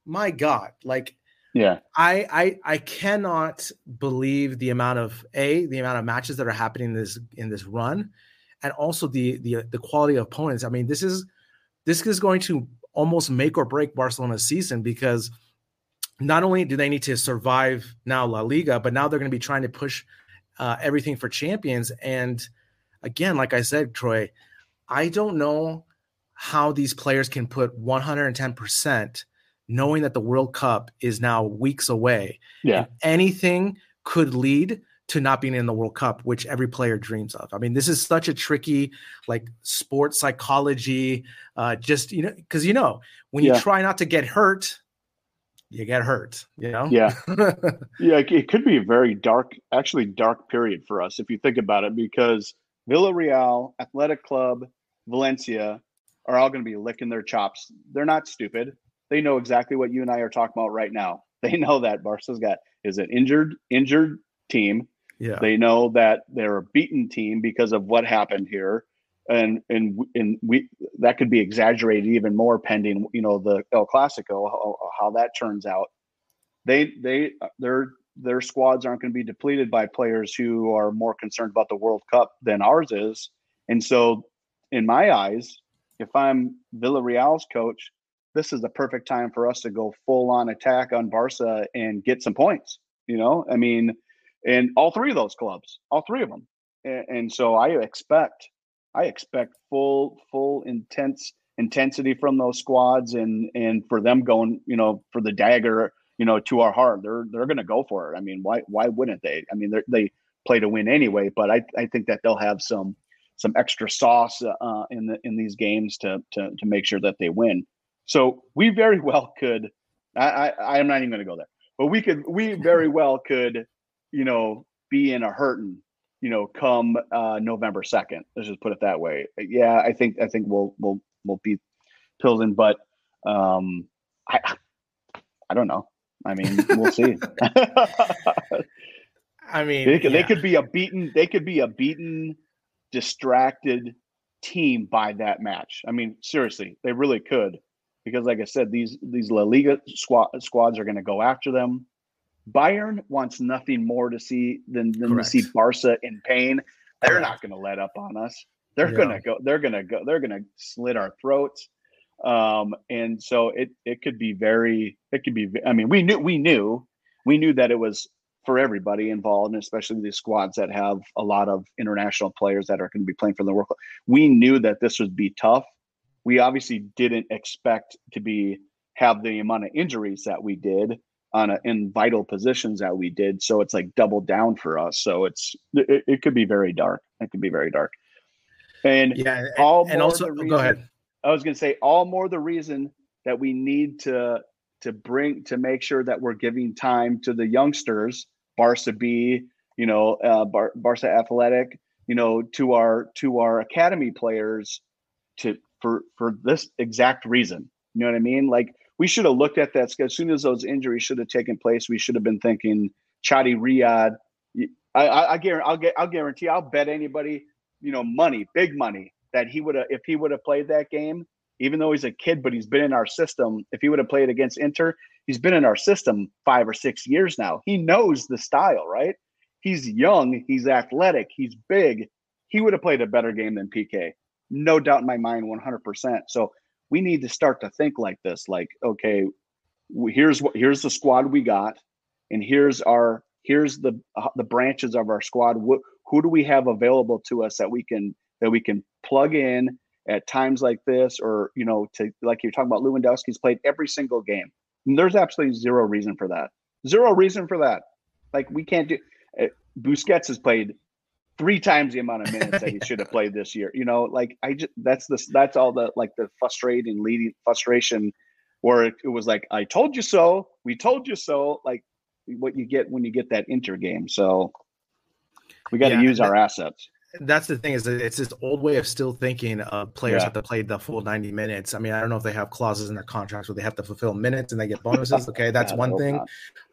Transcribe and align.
My 0.05 0.31
God, 0.31 0.71
like 0.85 1.17
yeah, 1.53 1.79
I 1.93 2.25
I 2.31 2.57
I 2.63 2.77
cannot 2.77 3.69
believe 3.99 4.59
the 4.59 4.69
amount 4.69 4.99
of 4.99 5.25
a 5.33 5.65
the 5.65 5.79
amount 5.79 5.99
of 5.99 6.05
matches 6.05 6.37
that 6.37 6.47
are 6.47 6.51
happening 6.51 6.89
in 6.89 6.93
this 6.93 7.19
in 7.33 7.49
this 7.49 7.65
run, 7.65 8.11
and 8.63 8.71
also 8.73 9.07
the 9.07 9.37
the 9.39 9.63
the 9.69 9.77
quality 9.77 10.15
of 10.15 10.23
opponents. 10.23 10.63
I 10.63 10.69
mean, 10.69 10.87
this 10.87 11.03
is 11.03 11.25
this 11.85 12.05
is 12.07 12.21
going 12.21 12.39
to 12.41 12.65
almost 12.93 13.29
make 13.29 13.57
or 13.57 13.65
break 13.65 13.93
Barcelona's 13.93 14.45
season 14.45 14.81
because 14.81 15.31
not 16.21 16.43
only 16.43 16.63
do 16.63 16.77
they 16.77 16.89
need 16.89 17.03
to 17.03 17.17
survive 17.17 17.93
now 18.05 18.25
La 18.25 18.41
Liga, 18.41 18.79
but 18.79 18.93
now 18.93 19.07
they're 19.07 19.19
going 19.19 19.29
to 19.29 19.35
be 19.35 19.39
trying 19.39 19.63
to 19.63 19.69
push 19.69 20.05
uh, 20.59 20.77
everything 20.81 21.15
for 21.15 21.29
champions. 21.29 21.91
And 22.01 22.45
again, 23.03 23.37
like 23.37 23.53
I 23.53 23.61
said, 23.61 23.93
Troy, 23.93 24.31
I 24.89 25.09
don't 25.09 25.37
know 25.37 25.85
how 26.33 26.71
these 26.71 26.93
players 26.93 27.29
can 27.29 27.47
put 27.47 27.83
110% 27.83 29.23
knowing 29.67 30.03
that 30.03 30.13
the 30.13 30.21
World 30.21 30.53
Cup 30.53 30.91
is 31.01 31.19
now 31.19 31.43
weeks 31.43 31.89
away. 31.89 32.39
Yeah. 32.63 32.85
anything 33.01 33.77
could 34.03 34.33
lead 34.33 34.81
to 35.07 35.21
not 35.21 35.41
being 35.41 35.55
in 35.55 35.65
the 35.65 35.73
World 35.73 35.95
Cup, 35.95 36.21
which 36.23 36.45
every 36.45 36.67
player 36.67 36.97
dreams 36.97 37.33
of. 37.35 37.53
I 37.53 37.57
mean, 37.57 37.73
this 37.73 37.87
is 37.87 38.05
such 38.05 38.27
a 38.27 38.33
tricky, 38.33 38.91
like 39.27 39.47
sports 39.63 40.19
psychology. 40.19 41.23
Uh, 41.55 41.75
just 41.75 42.11
you 42.11 42.23
know, 42.23 42.33
because 42.35 42.65
you 42.65 42.73
know, 42.73 43.01
when 43.31 43.43
you 43.43 43.57
try 43.59 43.81
not 43.81 43.97
to 43.99 44.05
get 44.05 44.25
hurt, 44.25 44.79
you 45.69 45.85
get 45.85 46.03
hurt. 46.03 46.45
You 46.57 46.71
know. 46.71 46.87
Yeah. 46.89 47.13
Yeah, 47.99 48.19
it- 48.19 48.47
could 48.47 48.63
be 48.65 48.77
a 48.77 48.83
very 48.83 49.15
dark, 49.15 49.53
actually 49.73 50.05
dark 50.05 50.49
period 50.49 50.83
for 50.87 51.01
us 51.01 51.19
if 51.19 51.29
you 51.29 51.37
think 51.39 51.57
about 51.57 51.83
it, 51.83 51.95
because 51.95 52.53
Villarreal, 52.89 53.73
Athletic 53.79 54.23
Club, 54.23 54.65
Valencia 55.07 55.81
are 56.27 56.37
all 56.37 56.49
going 56.49 56.63
to 56.63 56.69
be 56.69 56.77
licking 56.77 57.09
their 57.09 57.21
chops. 57.23 57.71
They're 57.93 58.05
not 58.05 58.27
stupid. 58.27 58.75
They 59.09 59.21
know 59.21 59.37
exactly 59.37 59.77
what 59.77 59.91
you 59.91 60.01
and 60.01 60.11
I 60.11 60.19
are 60.19 60.29
talking 60.29 60.53
about 60.55 60.69
right 60.73 60.91
now. 60.91 61.23
They 61.43 61.55
know 61.57 61.81
that 61.81 62.01
Barca's 62.03 62.39
got 62.39 62.57
is 62.83 62.97
an 62.97 63.09
injured, 63.11 63.53
injured 63.69 64.17
team. 64.49 64.87
yeah. 65.19 65.37
They 65.39 65.55
know 65.55 65.89
that 65.89 66.21
they're 66.33 66.57
a 66.57 66.63
beaten 66.63 67.09
team 67.09 67.41
because 67.41 67.73
of 67.73 67.83
what 67.83 68.05
happened 68.05 68.47
here, 68.49 68.83
and 69.29 69.61
and 69.69 69.99
and 70.15 70.37
we 70.41 70.69
that 70.99 71.17
could 71.17 71.29
be 71.29 71.39
exaggerated 71.39 72.07
even 72.07 72.35
more 72.35 72.59
pending 72.59 73.07
you 73.13 73.21
know 73.21 73.37
the 73.37 73.63
El 73.71 73.85
Clasico 73.85 74.49
how, 74.49 74.77
how 74.99 75.11
that 75.11 75.31
turns 75.37 75.65
out. 75.65 75.87
They 76.65 76.93
they 77.01 77.31
their 77.59 77.89
their 78.15 78.41
squads 78.41 78.85
aren't 78.85 79.01
going 79.01 79.11
to 79.11 79.17
be 79.17 79.23
depleted 79.23 79.69
by 79.69 79.85
players 79.85 80.33
who 80.33 80.73
are 80.73 80.91
more 80.91 81.13
concerned 81.13 81.51
about 81.51 81.69
the 81.69 81.75
World 81.75 82.01
Cup 82.11 82.31
than 82.41 82.61
ours 82.61 82.91
is, 82.91 83.29
and 83.67 83.83
so 83.83 84.23
in 84.71 84.85
my 84.85 85.11
eyes, 85.11 85.57
if 85.99 86.09
I'm 86.15 86.57
Villarreal's 86.77 87.45
coach, 87.51 87.91
this 88.35 88.51
is 88.51 88.61
the 88.61 88.69
perfect 88.69 89.07
time 89.07 89.31
for 89.33 89.49
us 89.49 89.61
to 89.61 89.69
go 89.69 89.93
full 90.05 90.29
on 90.29 90.49
attack 90.49 90.91
on 90.93 91.09
Barca 91.09 91.67
and 91.73 92.03
get 92.03 92.21
some 92.23 92.33
points. 92.33 92.79
You 93.07 93.17
know, 93.17 93.45
I 93.49 93.55
mean 93.55 93.93
and 94.45 94.71
all 94.75 94.91
three 94.91 95.09
of 95.09 95.15
those 95.15 95.35
clubs, 95.35 95.79
all 95.91 96.03
three 96.07 96.23
of 96.23 96.29
them. 96.29 96.47
And, 96.83 97.05
and 97.09 97.31
so 97.31 97.55
I 97.55 97.69
expect, 97.81 98.47
I 98.95 99.05
expect 99.05 99.55
full, 99.69 100.17
full 100.31 100.63
intense 100.63 101.33
intensity 101.57 102.13
from 102.13 102.37
those 102.37 102.59
squads, 102.59 103.13
and 103.13 103.49
and 103.55 103.83
for 103.89 104.01
them 104.01 104.21
going, 104.21 104.61
you 104.65 104.75
know, 104.75 105.03
for 105.11 105.21
the 105.21 105.31
dagger, 105.31 105.93
you 106.17 106.25
know, 106.25 106.39
to 106.41 106.61
our 106.61 106.71
heart. 106.71 107.01
They're 107.03 107.25
they're 107.31 107.45
going 107.45 107.57
to 107.57 107.63
go 107.63 107.85
for 107.87 108.13
it. 108.13 108.17
I 108.17 108.21
mean, 108.21 108.39
why 108.43 108.61
why 108.67 108.87
wouldn't 108.87 109.21
they? 109.21 109.45
I 109.51 109.55
mean, 109.55 109.71
they 109.87 110.11
play 110.45 110.59
to 110.59 110.69
win 110.69 110.87
anyway, 110.87 111.29
but 111.35 111.49
I 111.51 111.63
I 111.77 111.87
think 111.87 112.07
that 112.07 112.21
they'll 112.23 112.37
have 112.37 112.61
some 112.61 112.95
some 113.37 113.53
extra 113.55 113.89
sauce 113.89 114.41
uh, 114.41 114.83
in 114.89 115.07
the 115.07 115.19
in 115.23 115.37
these 115.37 115.55
games 115.55 115.97
to 115.99 116.23
to 116.33 116.49
to 116.57 116.65
make 116.65 116.85
sure 116.85 116.99
that 117.01 117.15
they 117.19 117.29
win. 117.29 117.65
So 118.05 118.43
we 118.55 118.69
very 118.69 118.99
well 118.99 119.33
could. 119.39 119.69
I 120.15 120.29
I, 120.29 120.47
I 120.49 120.79
am 120.79 120.87
not 120.87 120.97
even 120.97 121.09
going 121.09 121.19
to 121.19 121.25
go 121.25 121.35
there, 121.35 121.49
but 121.77 121.87
we 121.87 122.01
could 122.01 122.23
we 122.27 122.53
very 122.53 122.87
well 122.87 123.19
could 123.19 123.65
you 124.11 124.23
know, 124.23 124.65
be 124.89 125.13
in 125.13 125.23
a 125.23 125.31
hurting, 125.31 125.77
you 126.21 126.29
know, 126.29 126.47
come 126.47 126.97
uh, 127.11 127.39
November 127.41 127.83
second. 127.83 128.25
Let's 128.35 128.47
just 128.47 128.61
put 128.61 128.71
it 128.71 128.79
that 128.81 128.99
way. 128.99 129.27
Yeah, 129.37 129.77
I 129.77 129.93
think 129.93 130.19
I 130.21 130.27
think 130.27 130.47
we'll 130.47 130.73
we'll 130.79 130.99
we'll 131.25 131.39
beat 131.43 131.59
Pilsen, 132.21 132.53
but 132.53 132.77
um, 133.25 133.87
I 134.27 134.39
I 135.49 135.53
don't 135.53 135.67
know. 135.67 135.87
I 136.25 136.33
mean, 136.33 136.65
we'll 136.69 136.91
see. 136.91 137.17
I 139.49 139.63
mean, 139.63 139.87
they 139.87 139.99
could 139.99 140.11
they 140.11 140.23
could 140.23 140.41
be 140.41 140.55
a 140.55 140.63
beaten 140.63 141.11
they 141.13 141.27
could 141.27 141.45
be 141.45 141.59
a 141.59 141.67
beaten, 141.67 142.35
distracted 142.91 143.95
team 144.41 144.87
by 144.89 145.13
that 145.13 145.41
match. 145.41 145.83
I 145.87 145.91
mean, 145.91 146.17
seriously, 146.21 146.77
they 146.83 146.91
really 146.91 147.19
could. 147.19 147.57
Because, 148.05 148.25
like 148.25 148.39
I 148.39 148.45
said, 148.45 148.71
these 148.71 148.97
these 149.01 149.29
La 149.29 149.43
Liga 149.43 149.79
squad, 149.87 150.29
squads 150.39 150.79
are 150.79 150.85
going 150.85 150.95
to 150.95 151.01
go 151.01 151.21
after 151.21 151.51
them. 151.51 151.85
Bayern 152.51 153.03
wants 153.09 153.39
nothing 153.39 153.85
more 153.85 154.09
to 154.09 154.19
see 154.19 154.61
than, 154.67 154.91
than 154.91 155.15
to 155.17 155.23
see 155.23 155.43
Barca 155.53 155.97
in 156.01 156.21
pain. 156.25 156.61
They're 157.01 157.19
not 157.19 157.41
going 157.41 157.51
to 157.51 157.57
let 157.57 157.79
up 157.79 157.91
on 157.97 158.17
us. 158.17 158.45
They're 158.75 158.91
Yeah. 158.91 158.97
going 158.97 159.09
to 159.09 159.19
go. 159.19 159.37
They're 159.41 159.59
going 159.59 159.73
to 159.73 159.83
go. 159.83 160.03
They're 160.05 160.19
going 160.19 160.31
to 160.31 160.43
slit 160.55 160.97
our 160.97 161.13
throats. 161.19 161.67
Um, 162.23 162.73
and 162.89 163.21
so 163.21 163.49
it 163.49 163.69
it 163.85 164.01
could 164.01 164.17
be 164.17 164.33
very. 164.33 164.97
It 165.11 165.23
could 165.23 165.33
be. 165.33 165.49
I 165.65 165.73
mean, 165.73 165.89
we 165.89 166.01
knew 166.03 166.17
we 166.17 166.37
knew 166.37 166.87
we 167.25 167.37
knew 167.37 167.53
that 167.53 167.71
it 167.71 167.77
was 167.77 168.07
for 168.45 168.57
everybody 168.57 169.09
involved, 169.09 169.53
and 169.53 169.61
especially 169.61 170.01
these 170.01 170.15
squads 170.15 170.55
that 170.55 170.71
have 170.71 170.99
a 171.17 171.23
lot 171.23 171.49
of 171.49 171.65
international 171.77 172.33
players 172.37 172.67
that 172.67 172.79
are 172.79 172.89
going 172.93 173.03
to 173.03 173.05
be 173.05 173.13
playing 173.13 173.35
for 173.35 173.43
the 173.43 173.53
World 173.53 173.67
Cup. 173.67 173.77
We 174.07 174.29
knew 174.29 174.57
that 174.59 174.79
this 174.79 174.99
would 174.99 175.15
be 175.15 175.31
tough. 175.31 175.65
We 176.23 176.39
obviously 176.39 176.79
didn't 176.95 177.27
expect 177.29 177.97
to 178.13 178.19
be 178.19 178.59
have 178.95 179.21
the 179.21 179.39
amount 179.39 179.65
of 179.65 179.71
injuries 179.75 180.23
that 180.25 180.41
we 180.41 180.55
did 180.55 180.97
on 181.33 181.49
a, 181.49 181.59
in 181.63 181.91
vital 181.91 182.23
positions 182.23 182.79
that 182.79 182.97
we 182.97 183.09
did. 183.09 183.41
So 183.43 183.61
it's 183.61 183.73
like 183.73 183.93
double 183.95 184.21
down 184.21 184.55
for 184.55 184.79
us. 184.79 184.99
So 184.99 185.25
it's 185.25 185.55
it, 185.73 186.03
it 186.07 186.21
could 186.21 186.33
be 186.33 186.45
very 186.45 186.73
dark. 186.73 187.01
It 187.19 187.31
could 187.31 187.41
be 187.41 187.49
very 187.49 187.71
dark. 187.71 187.93
And 188.83 189.17
yeah, 189.17 189.39
and, 189.39 189.49
all 189.57 189.85
and 189.87 189.99
more 189.99 190.03
also 190.03 190.27
oh, 190.27 190.29
reason- 190.29 190.47
go 190.47 190.55
ahead. 190.57 190.87
I 191.23 191.31
was 191.31 191.43
going 191.43 191.55
to 191.55 191.59
say 191.59 191.77
all 191.81 192.05
more 192.05 192.29
the 192.29 192.39
reason 192.39 192.91
that 193.25 193.39
we 193.39 193.51
need 193.51 194.01
to 194.01 194.41
to 194.81 194.93
bring 194.93 195.43
to 195.45 195.57
make 195.57 195.81
sure 195.81 196.03
that 196.03 196.21
we're 196.21 196.33
giving 196.33 196.75
time 196.75 197.19
to 197.21 197.33
the 197.33 197.45
youngsters, 197.45 198.27
Barca 198.55 198.93
B, 198.93 199.41
you 199.75 199.85
know, 199.85 200.13
uh, 200.15 200.45
Bar- 200.45 200.73
Barca 200.75 201.09
Athletic, 201.09 201.79
you 202.07 202.15
know, 202.15 202.41
to 202.41 202.73
our 202.73 203.09
to 203.15 203.39
our 203.39 203.59
academy 203.59 204.11
players 204.11 204.81
to 205.37 205.57
for 205.81 206.03
for 206.17 206.35
this 206.43 206.69
exact 206.77 207.25
reason. 207.25 207.69
You 207.93 208.01
know 208.01 208.11
what 208.11 208.15
I 208.15 208.19
mean? 208.19 208.47
Like 208.47 208.73
we 208.99 209.07
should 209.07 209.25
have 209.25 209.35
looked 209.35 209.57
at 209.57 209.73
that 209.73 209.93
as 209.99 210.15
soon 210.15 210.31
as 210.31 210.43
those 210.43 210.63
injuries 210.63 211.03
should 211.03 211.19
have 211.19 211.27
taken 211.27 211.57
place. 211.57 211.87
We 211.89 211.99
should 211.99 212.15
have 212.15 212.23
been 212.23 212.39
thinking 212.39 212.89
Chadi 213.23 213.55
Riad. 213.55 214.15
I, 214.95 215.07
I, 215.07 215.33
I 215.33 215.37
guarantee, 215.37 215.65
I'll 215.67 215.77
get, 215.77 215.93
I'll 215.97 216.07
guarantee, 216.07 216.47
I'll 216.47 216.61
bet 216.61 216.87
anybody, 216.87 217.45
you 217.81 217.91
know, 217.91 218.03
money, 218.03 218.47
big 218.53 218.75
money, 218.75 219.13
that 219.33 219.47
he 219.47 219.61
would 219.61 219.75
have, 219.75 219.85
if 219.89 220.01
he 220.05 220.15
would 220.15 220.31
have 220.31 220.43
played 220.43 220.69
that 220.69 220.89
game, 220.89 221.27
even 221.59 221.79
though 221.79 221.91
he's 221.91 222.03
a 222.03 222.11
kid, 222.11 222.41
but 222.41 222.53
he's 222.53 222.65
been 222.65 222.83
in 222.83 222.93
our 222.93 223.05
system. 223.05 223.59
If 223.71 223.81
he 223.81 223.89
would 223.89 223.99
have 223.99 224.09
played 224.09 224.29
against 224.29 224.57
Inter, 224.57 224.95
he's 225.25 225.37
been 225.37 225.53
in 225.53 225.65
our 225.65 225.75
system 225.75 226.31
five 226.45 226.67
or 226.67 226.73
six 226.73 227.05
years 227.05 227.37
now. 227.37 227.61
He 227.65 227.77
knows 227.77 228.25
the 228.25 228.37
style, 228.37 228.87
right? 228.87 229.15
He's 229.61 229.87
young, 229.87 230.43
he's 230.47 230.67
athletic, 230.67 231.27
he's 231.35 231.55
big. 231.69 232.07
He 232.47 232.61
would 232.61 232.73
have 232.73 232.81
played 232.81 233.01
a 233.01 233.07
better 233.07 233.31
game 233.31 233.55
than 233.55 233.69
Piqué, 233.69 234.13
no 234.49 234.79
doubt 234.79 235.01
in 235.01 235.05
my 235.05 235.17
mind, 235.17 235.43
100%. 235.45 236.19
So 236.29 236.51
we 236.89 237.01
need 237.01 237.21
to 237.21 237.29
start 237.29 237.61
to 237.61 237.69
think 237.71 237.95
like 237.97 238.17
this 238.23 238.47
like 238.47 238.69
okay 238.83 239.25
here's 240.07 240.41
what 240.41 240.55
here's 240.55 240.81
the 240.81 240.89
squad 240.89 241.31
we 241.31 241.41
got 241.41 241.77
and 242.31 242.43
here's 242.43 242.81
our 242.81 243.23
here's 243.47 243.79
the 243.79 243.99
uh, 244.15 244.29
the 244.35 244.43
branches 244.43 244.93
of 244.95 245.09
our 245.09 245.21
squad. 245.21 245.55
Wh- 245.57 245.81
who 246.05 246.21
do 246.21 246.27
we 246.27 246.43
have 246.43 246.67
available 246.67 247.23
to 247.29 247.43
us 247.43 247.57
that 247.57 247.71
we 247.71 247.83
can 247.83 248.13
that 248.41 248.51
we 248.51 248.59
can 248.59 248.83
plug 249.05 249.33
in 249.33 249.79
at 250.07 250.27
times 250.27 250.61
like 250.61 250.79
this? 250.85 251.19
Or 251.19 251.51
you 251.55 251.65
know 251.65 251.87
to 251.95 252.11
like 252.21 252.43
you're 252.43 252.51
talking 252.51 252.67
about 252.67 252.83
Lewandowski's 252.83 253.37
played 253.37 253.59
every 253.63 253.87
single 253.87 254.21
game. 254.21 254.51
And 254.85 254.97
there's 254.97 255.15
absolutely 255.15 255.55
zero 255.55 255.83
reason 255.83 256.15
for 256.17 256.27
that. 256.27 256.51
Zero 256.87 257.13
reason 257.13 257.47
for 257.47 257.59
that. 257.59 257.83
Like 258.33 258.49
we 258.51 258.63
can't 258.63 258.89
do 258.89 258.97
uh, 259.41 259.45
Busquets 259.79 260.27
has 260.27 260.37
played 260.37 260.75
three 261.37 261.59
times 261.59 261.93
the 261.93 261.99
amount 261.99 262.23
of 262.27 262.31
minutes 262.33 262.59
that 262.61 262.69
he 262.69 262.79
should 262.83 262.99
have 262.99 263.11
played 263.11 263.33
this 263.33 263.55
year. 263.55 263.71
You 263.73 263.85
know, 263.85 264.03
like 264.03 264.37
I 264.43 264.53
just 264.53 264.71
that's 264.77 265.07
the 265.07 265.23
that's 265.31 265.55
all 265.57 265.71
the 265.71 265.91
like 265.95 266.11
the 266.17 266.29
frustrating 266.39 267.03
leading 267.03 267.33
frustration 267.43 268.11
where 268.61 268.85
it, 268.85 268.95
it 269.03 269.09
was 269.09 269.27
like 269.27 269.45
I 269.51 269.63
told 269.63 269.95
you 269.95 270.01
so, 270.01 270.47
we 270.65 270.75
told 270.75 271.07
you 271.07 271.15
so, 271.15 271.61
like 271.63 271.83
what 272.27 272.55
you 272.57 272.65
get 272.65 272.89
when 272.89 273.03
you 273.05 273.11
get 273.11 273.29
that 273.29 273.45
inter 273.47 273.77
game. 273.77 274.07
So 274.09 274.51
we 275.71 275.77
got 275.79 275.89
to 275.89 275.95
Yeah, 275.95 276.01
use 276.01 276.17
that- 276.17 276.27
our 276.27 276.35
assets. 276.35 276.89
That's 277.21 277.47
the 277.47 277.57
thing 277.57 277.71
is 277.73 277.83
that 277.85 278.01
it's 278.01 278.17
this 278.17 278.33
old 278.41 278.61
way 278.61 278.75
of 278.75 278.85
still 278.85 279.13
thinking 279.13 279.61
of 279.61 279.93
players 279.93 280.19
Yeah. 280.19 280.25
have 280.25 280.33
to 280.33 280.43
play 280.43 280.61
the 280.61 280.77
full 280.77 280.99
90 281.01 281.31
minutes. 281.31 281.73
I 281.73 281.79
mean, 281.79 281.93
I 281.93 282.01
don't 282.01 282.09
know 282.09 282.17
if 282.17 282.21
they 282.23 282.33
have 282.33 282.49
clauses 282.49 282.89
in 282.89 282.95
their 282.95 283.05
contracts 283.05 283.47
where 283.47 283.55
they 283.55 283.61
have 283.61 283.75
to 283.75 283.83
fulfill 283.83 284.13
minutes 284.13 284.51
and 284.51 284.59
they 284.59 284.67
get 284.67 284.83
bonuses. 284.83 285.27
Okay, 285.29 285.49
that's 285.51 285.71
one 285.71 285.97
thing. 285.97 286.19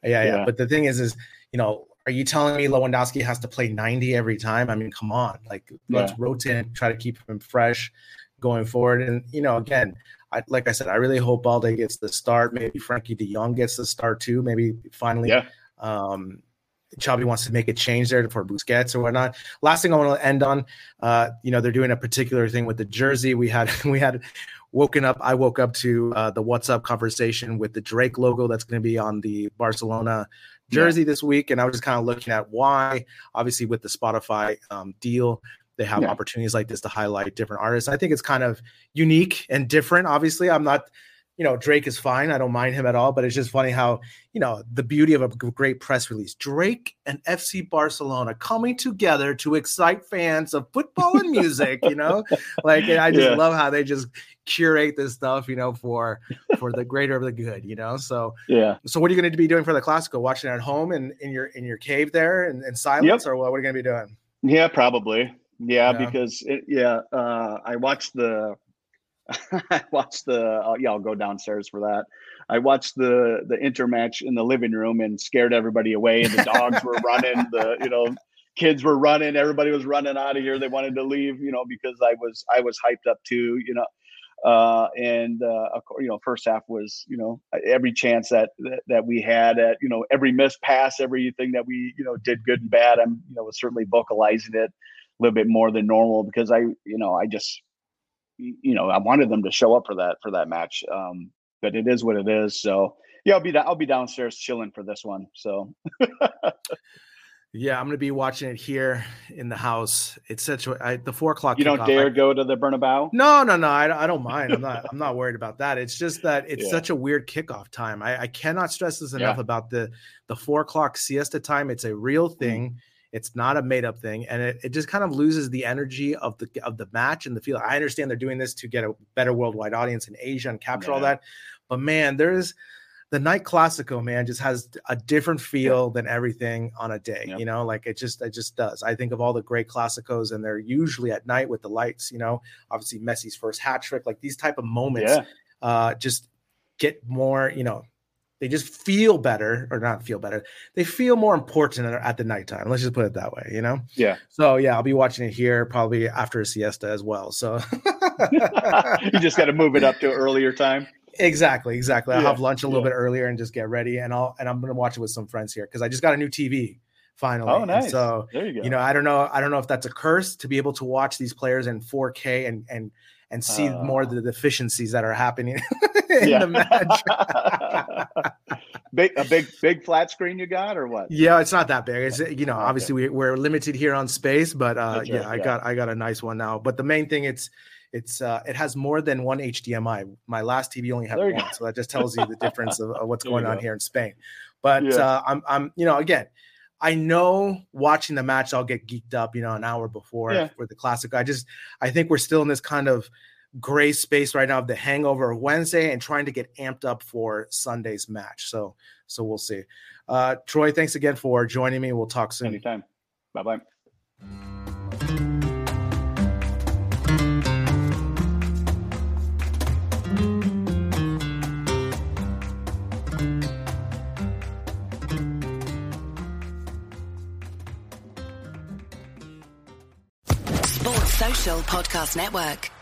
Yeah, 0.03 0.24
Yeah. 0.24 0.44
But 0.44 0.57
the 0.57 0.66
thing 0.66 0.87
is, 0.87 0.98
is 0.98 1.16
you 1.53 1.57
know, 1.59 1.87
are 2.07 2.12
you 2.12 2.25
telling 2.25 2.57
me 2.57 2.67
Lewandowski 2.67 3.23
has 3.23 3.38
to 3.40 3.49
play 3.49 3.69
90 3.69 4.14
every 4.14 4.37
time? 4.37 4.69
I 4.69 4.75
mean, 4.75 4.90
come 4.90 5.11
on. 5.11 5.38
Like, 5.49 5.71
let's 5.88 6.12
rotate 6.19 6.57
and 6.57 6.75
try 6.75 6.90
to 6.90 6.97
keep 6.97 7.19
him 7.29 7.38
fresh 7.38 7.90
going 8.40 8.64
forward. 8.67 9.03
And 9.03 9.25
you 9.33 9.41
know, 9.41 9.57
again, 9.57 9.95
I, 10.31 10.43
like 10.49 10.68
I 10.68 10.72
said, 10.72 10.89
I 10.89 10.97
really 10.97 11.18
hope 11.18 11.45
Balde 11.45 11.76
gets 11.76 11.97
the 11.97 12.09
start. 12.09 12.53
Maybe 12.53 12.78
Frenkie 12.78 13.16
De 13.16 13.33
Jong 13.33 13.55
gets 13.55 13.76
the 13.76 13.87
start 13.87 14.20
too. 14.20 14.43
Maybe 14.43 14.74
finally, 14.93 15.31
Yeah. 15.31 15.47
um, 15.78 16.43
wants 17.09 17.47
to 17.47 17.53
make 17.53 17.68
a 17.68 17.72
change 17.72 18.11
there 18.11 18.28
for 18.28 18.45
Busquets 18.45 18.95
or 18.95 19.01
whatnot. 19.01 19.37
Last 19.62 19.83
thing 19.83 19.93
I 19.93 19.97
want 19.97 20.18
to 20.20 20.26
end 20.26 20.43
on, 20.43 20.66
uh, 21.01 21.31
you 21.43 21.51
know, 21.51 21.61
they're 21.61 21.72
doing 21.72 21.91
a 21.91 21.97
particular 21.97 22.49
thing 22.49 22.66
with 22.66 22.76
the 22.76 22.85
jersey. 22.85 23.35
We 23.35 23.49
had 23.49 23.70
we 23.85 23.99
had 23.99 24.22
woken 24.72 25.05
up. 25.05 25.16
I 25.20 25.35
woke 25.35 25.59
up 25.59 25.72
to 25.74 26.12
uh, 26.14 26.31
the 26.33 26.43
WhatsApp 26.43 26.83
conversation 26.83 27.59
with 27.59 27.72
the 27.72 27.81
Drake 27.81 28.18
logo 28.18 28.47
that's 28.49 28.64
going 28.64 28.81
to 28.83 28.87
be 28.87 28.99
on 28.99 29.20
the 29.20 29.49
Barcelona 29.57 30.28
jersey 30.71 31.05
this 31.05 31.23
week, 31.23 31.51
and 31.51 31.61
I 31.61 31.65
was 31.65 31.75
just 31.75 31.85
kind 31.85 31.99
of 31.99 32.05
looking 32.05 32.33
at 32.33 32.49
why. 32.51 33.05
Obviously, 33.35 33.67
with 33.67 33.83
the 33.83 33.89
Spotify 33.89 34.57
um, 34.71 34.95
deal, 35.01 35.43
they 35.77 35.85
have 35.85 36.03
Yeah. 36.03 36.09
opportunities 36.09 36.55
like 36.55 36.69
this 36.69 36.81
to 36.83 36.89
highlight 36.89 37.35
different 37.37 37.62
artists. 37.62 37.89
I 37.89 37.97
think 37.97 38.12
it's 38.12 38.23
kind 38.23 38.43
of 38.43 38.61
unique 38.93 39.47
and 39.51 39.69
different. 39.69 40.07
Obviously, 40.07 40.51
I'm 40.51 40.65
not, 40.65 40.85
you 41.37 41.45
know, 41.45 41.57
Drake 41.57 41.87
is 41.87 41.99
fine. 41.99 42.30
I 42.30 42.39
don't 42.39 42.53
mind 42.53 42.74
him 42.76 42.87
at 42.87 42.95
all, 42.95 43.11
but 43.12 43.24
it's 43.24 43.35
just 43.35 43.51
funny 43.51 43.70
how, 43.70 44.01
you 44.32 44.41
know, 44.41 44.62
the 44.72 44.85
beauty 44.85 45.14
of 45.14 45.22
a 45.22 45.28
great 45.28 45.80
press 45.80 46.09
release. 46.11 46.35
Drake 46.35 46.95
and 47.07 47.22
FC 47.24 47.68
Barcelona 47.68 48.35
coming 48.35 48.76
together 48.76 49.35
to 49.37 49.57
excite 49.57 50.05
fans 50.07 50.55
of 50.55 50.68
football 50.72 51.18
and 51.18 51.30
music, 51.30 51.80
you 51.85 51.97
know? 51.97 52.22
Like 52.62 52.89
I 52.89 53.11
just 53.11 53.28
Yeah. 53.30 53.35
love 53.37 53.55
how 53.55 53.68
they 53.70 53.82
just 53.82 54.07
curate 54.47 54.97
this 54.97 55.14
stuff, 55.14 55.49
you 55.49 55.57
know, 55.57 55.72
for 55.72 56.20
for 56.59 56.72
the 56.72 56.85
greater 56.85 57.16
of 57.16 57.22
the 57.24 57.32
good, 57.32 57.64
you 57.64 57.74
know. 57.74 57.97
So 57.97 58.35
Yeah. 58.49 58.76
so 58.87 59.01
what 59.01 59.11
are 59.11 59.14
you 59.14 59.20
going 59.20 59.32
to 59.32 59.37
be 59.37 59.49
doing 59.49 59.64
for 59.64 59.72
the 59.72 59.80
classical? 59.80 60.22
Watching 60.22 60.51
at 60.51 60.61
home 60.61 60.93
and 60.93 61.12
in 61.20 61.30
your 61.32 61.47
in 61.47 61.64
your 61.64 61.78
cave 61.78 62.12
there 62.12 62.49
in, 62.49 62.62
in 62.64 62.76
silence, 62.76 63.26
or 63.26 63.35
what, 63.37 63.51
what 63.51 63.57
are 63.57 63.59
you 63.59 63.62
going 63.64 63.74
to 63.74 63.82
be 63.82 63.89
doing? 63.89 64.16
Yeah, 64.43 64.68
probably. 64.68 65.35
Yeah, 65.59 65.91
Yeah. 65.93 66.07
because 66.07 66.43
it, 66.47 66.64
yeah, 66.68 67.01
uh, 67.12 67.59
I 67.64 67.76
watched 67.76 68.14
the, 68.14 68.55
I 69.70 69.83
watched 69.91 70.27
the. 70.27 70.43
Uh, 70.45 70.75
yeah, 70.79 70.91
I'll 70.91 70.99
go 70.99 71.14
downstairs 71.14 71.68
for 71.68 71.81
that. 71.81 72.05
I 72.49 72.59
watched 72.59 72.95
the 72.97 73.41
the 73.47 73.57
intermatch 73.57 74.22
in 74.22 74.35
the 74.35 74.45
living 74.45 74.72
room 74.72 75.01
and 75.01 75.20
scared 75.20 75.55
everybody 75.55 75.95
away. 75.95 76.22
And 76.22 76.33
the 76.33 76.45
dogs 76.45 76.83
were 76.85 76.93
running. 77.05 77.47
The 77.51 77.77
you 77.83 77.89
know 77.89 78.14
kids 78.57 78.85
were 78.85 78.99
running. 78.99 79.37
Everybody 79.37 79.70
was 79.70 79.87
running 79.87 80.16
out 80.16 80.37
of 80.37 80.43
here. 80.43 80.59
They 80.59 80.68
wanted 80.68 80.95
to 80.97 81.03
leave. 81.03 81.41
You 81.41 81.53
know 81.53 81.64
because 81.66 81.99
I 82.03 82.14
was 82.20 82.45
I 82.55 82.61
was 82.61 82.79
hyped 82.85 83.11
up 83.11 83.18
too. 83.27 83.61
You 83.64 83.75
know. 83.75 83.87
Uh, 84.45 84.89
and 84.99 85.43
uh, 85.43 85.68
of 85.75 85.83
course, 85.87 86.03
you 86.03 86.09
know, 86.09 86.18
first 86.22 86.45
half 86.47 86.62
was, 86.68 87.05
you 87.09 87.16
know, 87.16 87.41
every 87.66 87.91
chance 87.95 88.29
that, 88.29 88.51
that 88.59 88.81
that 88.89 89.07
we 89.07 89.22
had 89.22 89.59
at, 89.59 89.79
you 89.81 89.89
know, 89.89 90.05
every 90.12 90.33
missed 90.33 90.61
pass, 90.61 91.01
everything 91.01 91.53
that 91.53 91.66
we, 91.66 91.95
you 91.97 92.05
know, 92.05 92.16
did 92.18 92.45
good 92.45 92.61
and 92.61 92.70
bad. 92.70 92.99
I'm, 92.99 93.22
you 93.31 93.37
know, 93.37 93.45
was 93.45 93.59
certainly 93.59 93.87
vocalizing 93.89 94.55
it 94.55 94.70
a 94.70 95.18
little 95.18 95.33
bit 95.35 95.47
more 95.49 95.70
than 95.70 95.87
normal 95.87 96.25
because 96.25 96.51
I, 96.51 96.59
you 96.59 96.99
know, 96.99 97.14
I 97.14 97.27
just, 97.27 97.62
you 98.39 98.74
know, 98.74 98.89
I 98.91 98.99
wanted 98.99 99.28
them 99.30 99.43
to 99.45 99.51
show 99.51 99.74
up 99.76 99.85
for 99.87 99.95
that 99.97 100.16
for 100.22 100.30
that 100.32 100.49
match. 100.49 100.82
Um, 100.93 101.30
but 101.62 101.74
it 101.74 101.87
is 101.89 102.05
what 102.05 102.16
it 102.16 102.28
is. 102.28 102.61
So 102.61 102.97
yeah, 103.24 103.35
I'll 103.35 103.41
be 103.41 103.57
I'll 103.57 103.74
be 103.76 103.87
downstairs 103.87 104.37
chilling 104.37 104.70
for 104.74 104.82
this 104.82 105.05
one. 105.05 105.26
So 105.35 105.74
Yeah, 107.57 107.78
I'm 107.78 107.85
going 107.87 107.95
to 107.95 107.99
be 107.99 108.11
watching 108.11 108.51
it 108.51 108.57
here 108.57 109.05
in 109.32 109.49
the 109.49 109.55
house. 109.57 110.18
It's 110.26 110.43
such 110.43 110.66
a 110.66 110.76
I, 110.85 110.97
the 110.97 111.12
four 111.12 111.30
o'clock. 111.30 111.57
you 111.57 111.64
don't 111.64 111.87
dare 111.87 112.07
I- 112.07 112.09
go 112.09 112.35
to 112.35 112.43
the 112.43 112.57
Bernabeu. 112.57 113.11
No, 113.12 113.45
no, 113.45 113.57
no. 113.57 113.68
I, 113.68 114.03
I 114.03 114.09
don't 114.09 114.24
mind. 114.24 114.53
I'm 114.53 114.61
not. 114.61 114.85
I'm 114.91 114.99
not 114.99 115.14
worried 115.14 115.37
about 115.37 115.59
that. 115.59 115.78
It's 115.78 115.97
just 115.97 116.22
that 116.22 116.47
it's 116.49 116.64
Yeah. 116.64 116.70
such 116.70 116.91
a 116.91 116.97
weird 116.97 117.28
kickoff 117.28 117.68
time. 117.68 118.03
I, 118.03 118.22
I 118.22 118.26
cannot 118.26 118.72
stress 118.72 118.99
this 118.99 119.12
enough 119.12 119.37
Yeah. 119.37 119.41
about 119.43 119.70
the 119.70 119.93
the 120.26 120.35
four 120.35 120.62
o'clock 120.62 120.97
siesta 120.97 121.39
time. 121.39 121.70
It's 121.70 121.85
a 121.85 121.95
real 121.95 122.28
Mm-hmm. 122.28 122.74
It's 123.15 123.35
not 123.37 123.57
a 123.57 123.62
made 123.62 123.85
up 123.85 123.99
thing, 124.01 124.27
and 124.29 124.43
it, 124.43 124.59
it 124.65 124.69
just 124.71 124.89
kind 124.89 125.05
of 125.05 125.12
loses 125.12 125.49
the 125.49 125.65
energy 125.65 126.15
of 126.17 126.37
the 126.39 126.49
of 126.62 126.77
the 126.77 126.89
match 126.93 127.27
and 127.27 127.37
the 127.37 127.41
feel. 127.41 127.57
I 127.59 127.77
understand 127.77 128.11
they're 128.11 128.17
doing 128.27 128.39
this 128.39 128.55
to 128.55 128.69
get 128.69 128.85
a 128.85 128.95
better 129.15 129.33
worldwide 129.33 129.73
audience 129.73 130.09
in 130.09 130.17
Asia 130.21 130.51
and 130.51 130.61
capture 130.61 130.93
all 130.93 131.01
that, 131.01 131.23
but 131.69 131.79
man, 131.81 132.17
there's 132.17 132.55
the 133.11 133.21
night 133.21 133.45
classico 133.45 134.03
man 134.03 134.27
just 134.27 134.41
has 134.41 134.69
a 134.89 134.97
different 134.97 135.41
feel 135.41 135.91
than 135.91 136.09
everything 136.09 136.73
on 136.77 136.91
a 136.91 136.99
day 136.99 137.25
Yeah. 137.29 137.37
you 137.37 137.45
know? 137.45 137.65
Like 137.65 137.87
it 137.87 137.97
just 137.97 138.21
it 138.21 138.31
just 138.31 138.57
does. 138.57 138.83
I 138.83 138.97
think 138.97 139.12
of 139.12 139.21
all 139.21 139.33
the 139.33 139.43
great 139.43 139.69
classicos 139.69 140.33
and 140.33 140.43
they're 140.45 140.59
usually 140.59 141.12
at 141.12 141.25
night 141.25 141.49
with 141.49 141.62
the 141.62 141.69
lights 141.69 142.11
you 142.11 142.19
know? 142.19 142.43
Obviously 142.73 142.99
messi's 142.99 143.37
first 143.37 143.61
hat 143.61 143.83
trick 143.83 144.05
like 144.07 144.21
these 144.21 144.37
type 144.37 144.59
of 144.59 144.65
moments 144.65 145.12
Yeah, 145.12 145.25
uh 145.62 145.95
just 145.95 146.29
get 146.79 147.07
more 147.07 147.53
you 147.55 147.62
know 147.62 147.85
they 148.41 148.49
just 148.49 148.68
feel 148.68 149.16
better 149.18 149.68
or 149.70 149.78
not 149.80 150.03
feel 150.03 150.18
better 150.18 150.45
they 150.74 150.85
feel 150.85 151.16
more 151.16 151.35
important 151.35 151.87
at, 151.87 152.16
the 152.16 152.24
nighttime 152.24 152.68
let's 152.68 152.82
just 152.82 152.95
put 152.95 153.07
it 153.07 153.14
that 153.14 153.32
way 153.32 153.49
you 153.53 153.62
know 153.62 153.78
yeah. 153.95 154.16
so 154.28 154.57
yeah 154.57 154.74
i'll 154.74 154.82
be 154.82 154.93
watching 154.93 155.26
it 155.26 155.32
here 155.32 155.64
probably 155.66 156.09
after 156.09 156.41
a 156.41 156.47
siesta 156.47 156.89
as 156.91 157.03
well 157.03 157.30
so 157.32 157.59
you 158.32 159.20
just 159.20 159.37
got 159.37 159.47
to 159.47 159.53
move 159.53 159.76
it 159.76 159.85
up 159.85 159.99
to 160.01 160.11
earlier 160.12 160.53
time. 160.53 160.87
Exactly, 161.20 161.76
exactly. 161.76 162.14
I'll 162.14 162.22
Yeah, 162.22 162.28
have 162.28 162.41
lunch 162.41 162.64
a 162.64 162.66
little 162.68 162.82
yeah. 162.82 162.91
bit 162.91 162.95
earlier 162.95 163.26
and 163.26 163.39
just 163.39 163.53
get 163.55 163.68
ready, 163.68 163.99
and 163.99 164.12
I'll 164.12 164.35
and 164.39 164.49
I'm 164.49 164.61
gonna 164.61 164.74
watch 164.74 164.97
it 164.97 165.01
with 165.01 165.11
some 165.11 165.26
friends 165.28 165.53
here 165.55 165.64
because 165.66 165.80
I 165.82 165.89
just 165.89 166.03
got 166.03 166.12
a 166.14 166.16
new 166.16 166.28
TV 166.28 166.80
finally. 167.14 167.53
Oh, 167.53 167.59
And 167.59 167.66
nice. 167.68 167.91
so 167.91 168.26
There 168.32 168.47
you 168.47 168.55
go. 168.55 168.62
you 168.64 168.70
know, 168.70 168.78
I 168.78 168.93
don't 168.93 169.05
know, 169.05 169.28
I 169.32 169.41
don't 169.41 169.53
know 169.53 169.59
if 169.59 169.68
that's 169.68 169.87
a 169.87 169.91
curse 169.91 170.35
to 170.37 170.49
be 170.49 170.57
able 170.57 170.72
to 170.74 170.85
watch 170.85 171.16
these 171.16 171.32
players 171.32 171.68
in 171.68 171.80
4K 171.80 172.49
and 172.49 172.64
and 172.68 172.91
and 173.31 173.43
see 173.45 173.68
more 173.68 174.03
of 174.03 174.09
Uh. 174.09 174.14
the 174.14 174.22
deficiencies 174.22 174.93
that 174.93 175.05
are 175.05 175.12
happening 175.14 175.57
in 176.11 176.39
the 176.41 176.47
match. 176.47 177.03
big 178.95 179.12
a 179.16 179.25
big 179.25 179.47
big 179.61 179.85
flat 179.85 180.11
screen 180.11 180.39
you 180.39 180.47
got 180.47 180.77
or 180.77 180.87
what? 180.87 181.11
yeah, 181.11 181.41
it's 181.41 181.53
not 181.53 181.68
that 181.68 181.87
big. 181.87 181.97
It's 182.05 182.18
you 182.18 182.47
know, 182.47 182.53
Okay. 182.55 182.62
obviously 182.62 182.93
we, 182.95 183.09
we're 183.09 183.37
limited 183.37 183.75
here 183.75 183.95
on 183.95 184.09
space, 184.09 184.55
but 184.55 184.77
uh, 184.79 184.99
That's 184.99 185.09
yeah, 185.09 185.16
right, 185.29 185.41
I 185.41 185.45
got 185.45 185.64
I 185.64 185.75
got 185.75 185.89
a 185.89 185.95
nice 185.95 186.22
one 186.22 186.37
now. 186.37 186.59
But 186.59 186.77
the 186.77 186.85
main 186.85 187.09
thing, 187.09 187.25
it's 187.25 187.51
it's 187.93 188.20
uh, 188.20 188.43
it 188.47 188.57
has 188.57 188.77
more 188.77 189.01
than 189.01 189.22
one 189.25 189.39
HDMI. 189.39 190.16
My 190.27 190.43
last 190.43 190.72
TV 190.72 190.93
only 190.93 191.07
had 191.07 191.18
one, 191.18 191.33
go. 191.35 191.45
so 191.53 191.64
that 191.64 191.75
just 191.75 191.91
tells 191.91 192.16
you 192.16 192.27
the 192.27 192.37
difference 192.37 192.81
of, 192.81 192.91
of 192.91 193.09
what's 193.09 193.25
There 193.25 193.33
going 193.33 193.47
on 193.47 193.57
go. 193.57 193.61
here 193.61 193.72
in 193.72 193.81
Spain. 193.81 194.14
But 194.62 194.85
Yeah. 194.85 194.97
uh, 194.97 195.22
I'm 195.27 195.43
I'm 195.49 195.72
you 195.77 195.85
know 195.87 195.97
again. 195.99 196.27
I 196.85 196.95
know 196.95 197.62
watching 197.72 198.14
the 198.14 198.22
match, 198.22 198.53
I'll 198.53 198.62
get 198.62 198.87
geeked 198.87 199.14
up, 199.14 199.35
you 199.35 199.41
know, 199.41 199.55
an 199.55 199.64
hour 199.64 199.89
before 199.89 200.35
Yeah. 200.35 200.49
for 200.55 200.66
the 200.66 200.74
classic. 200.74 201.14
I 201.14 201.22
just, 201.22 201.47
I 201.80 201.91
think 201.91 202.11
we're 202.11 202.18
still 202.18 202.43
in 202.43 202.49
this 202.49 202.61
kind 202.61 202.89
of 202.89 203.09
gray 203.59 203.91
space 203.93 204.35
right 204.35 204.47
now 204.47 204.59
of 204.59 204.66
the 204.66 204.74
hangover 204.74 205.30
of 205.30 205.39
Wednesday 205.39 205.93
and 205.93 206.03
trying 206.03 206.26
to 206.26 206.30
get 206.30 206.55
amped 206.57 206.85
up 206.85 207.03
for 207.03 207.47
Sunday's 207.49 208.07
match. 208.07 208.51
So, 208.51 208.74
so 209.07 209.24
we'll 209.24 209.39
see. 209.39 209.62
Uh, 210.09 210.37
Troy, 210.47 210.72
thanks 210.72 210.95
again 210.95 211.16
for 211.16 211.47
joining 211.47 211.80
me. 211.80 211.93
We'll 211.93 212.07
talk 212.07 212.35
soon. 212.35 212.49
Anytime. 212.49 212.85
Bye 213.32 213.43
bye. 213.43 214.53
Podcast 231.45 232.16
Network. 232.16 232.74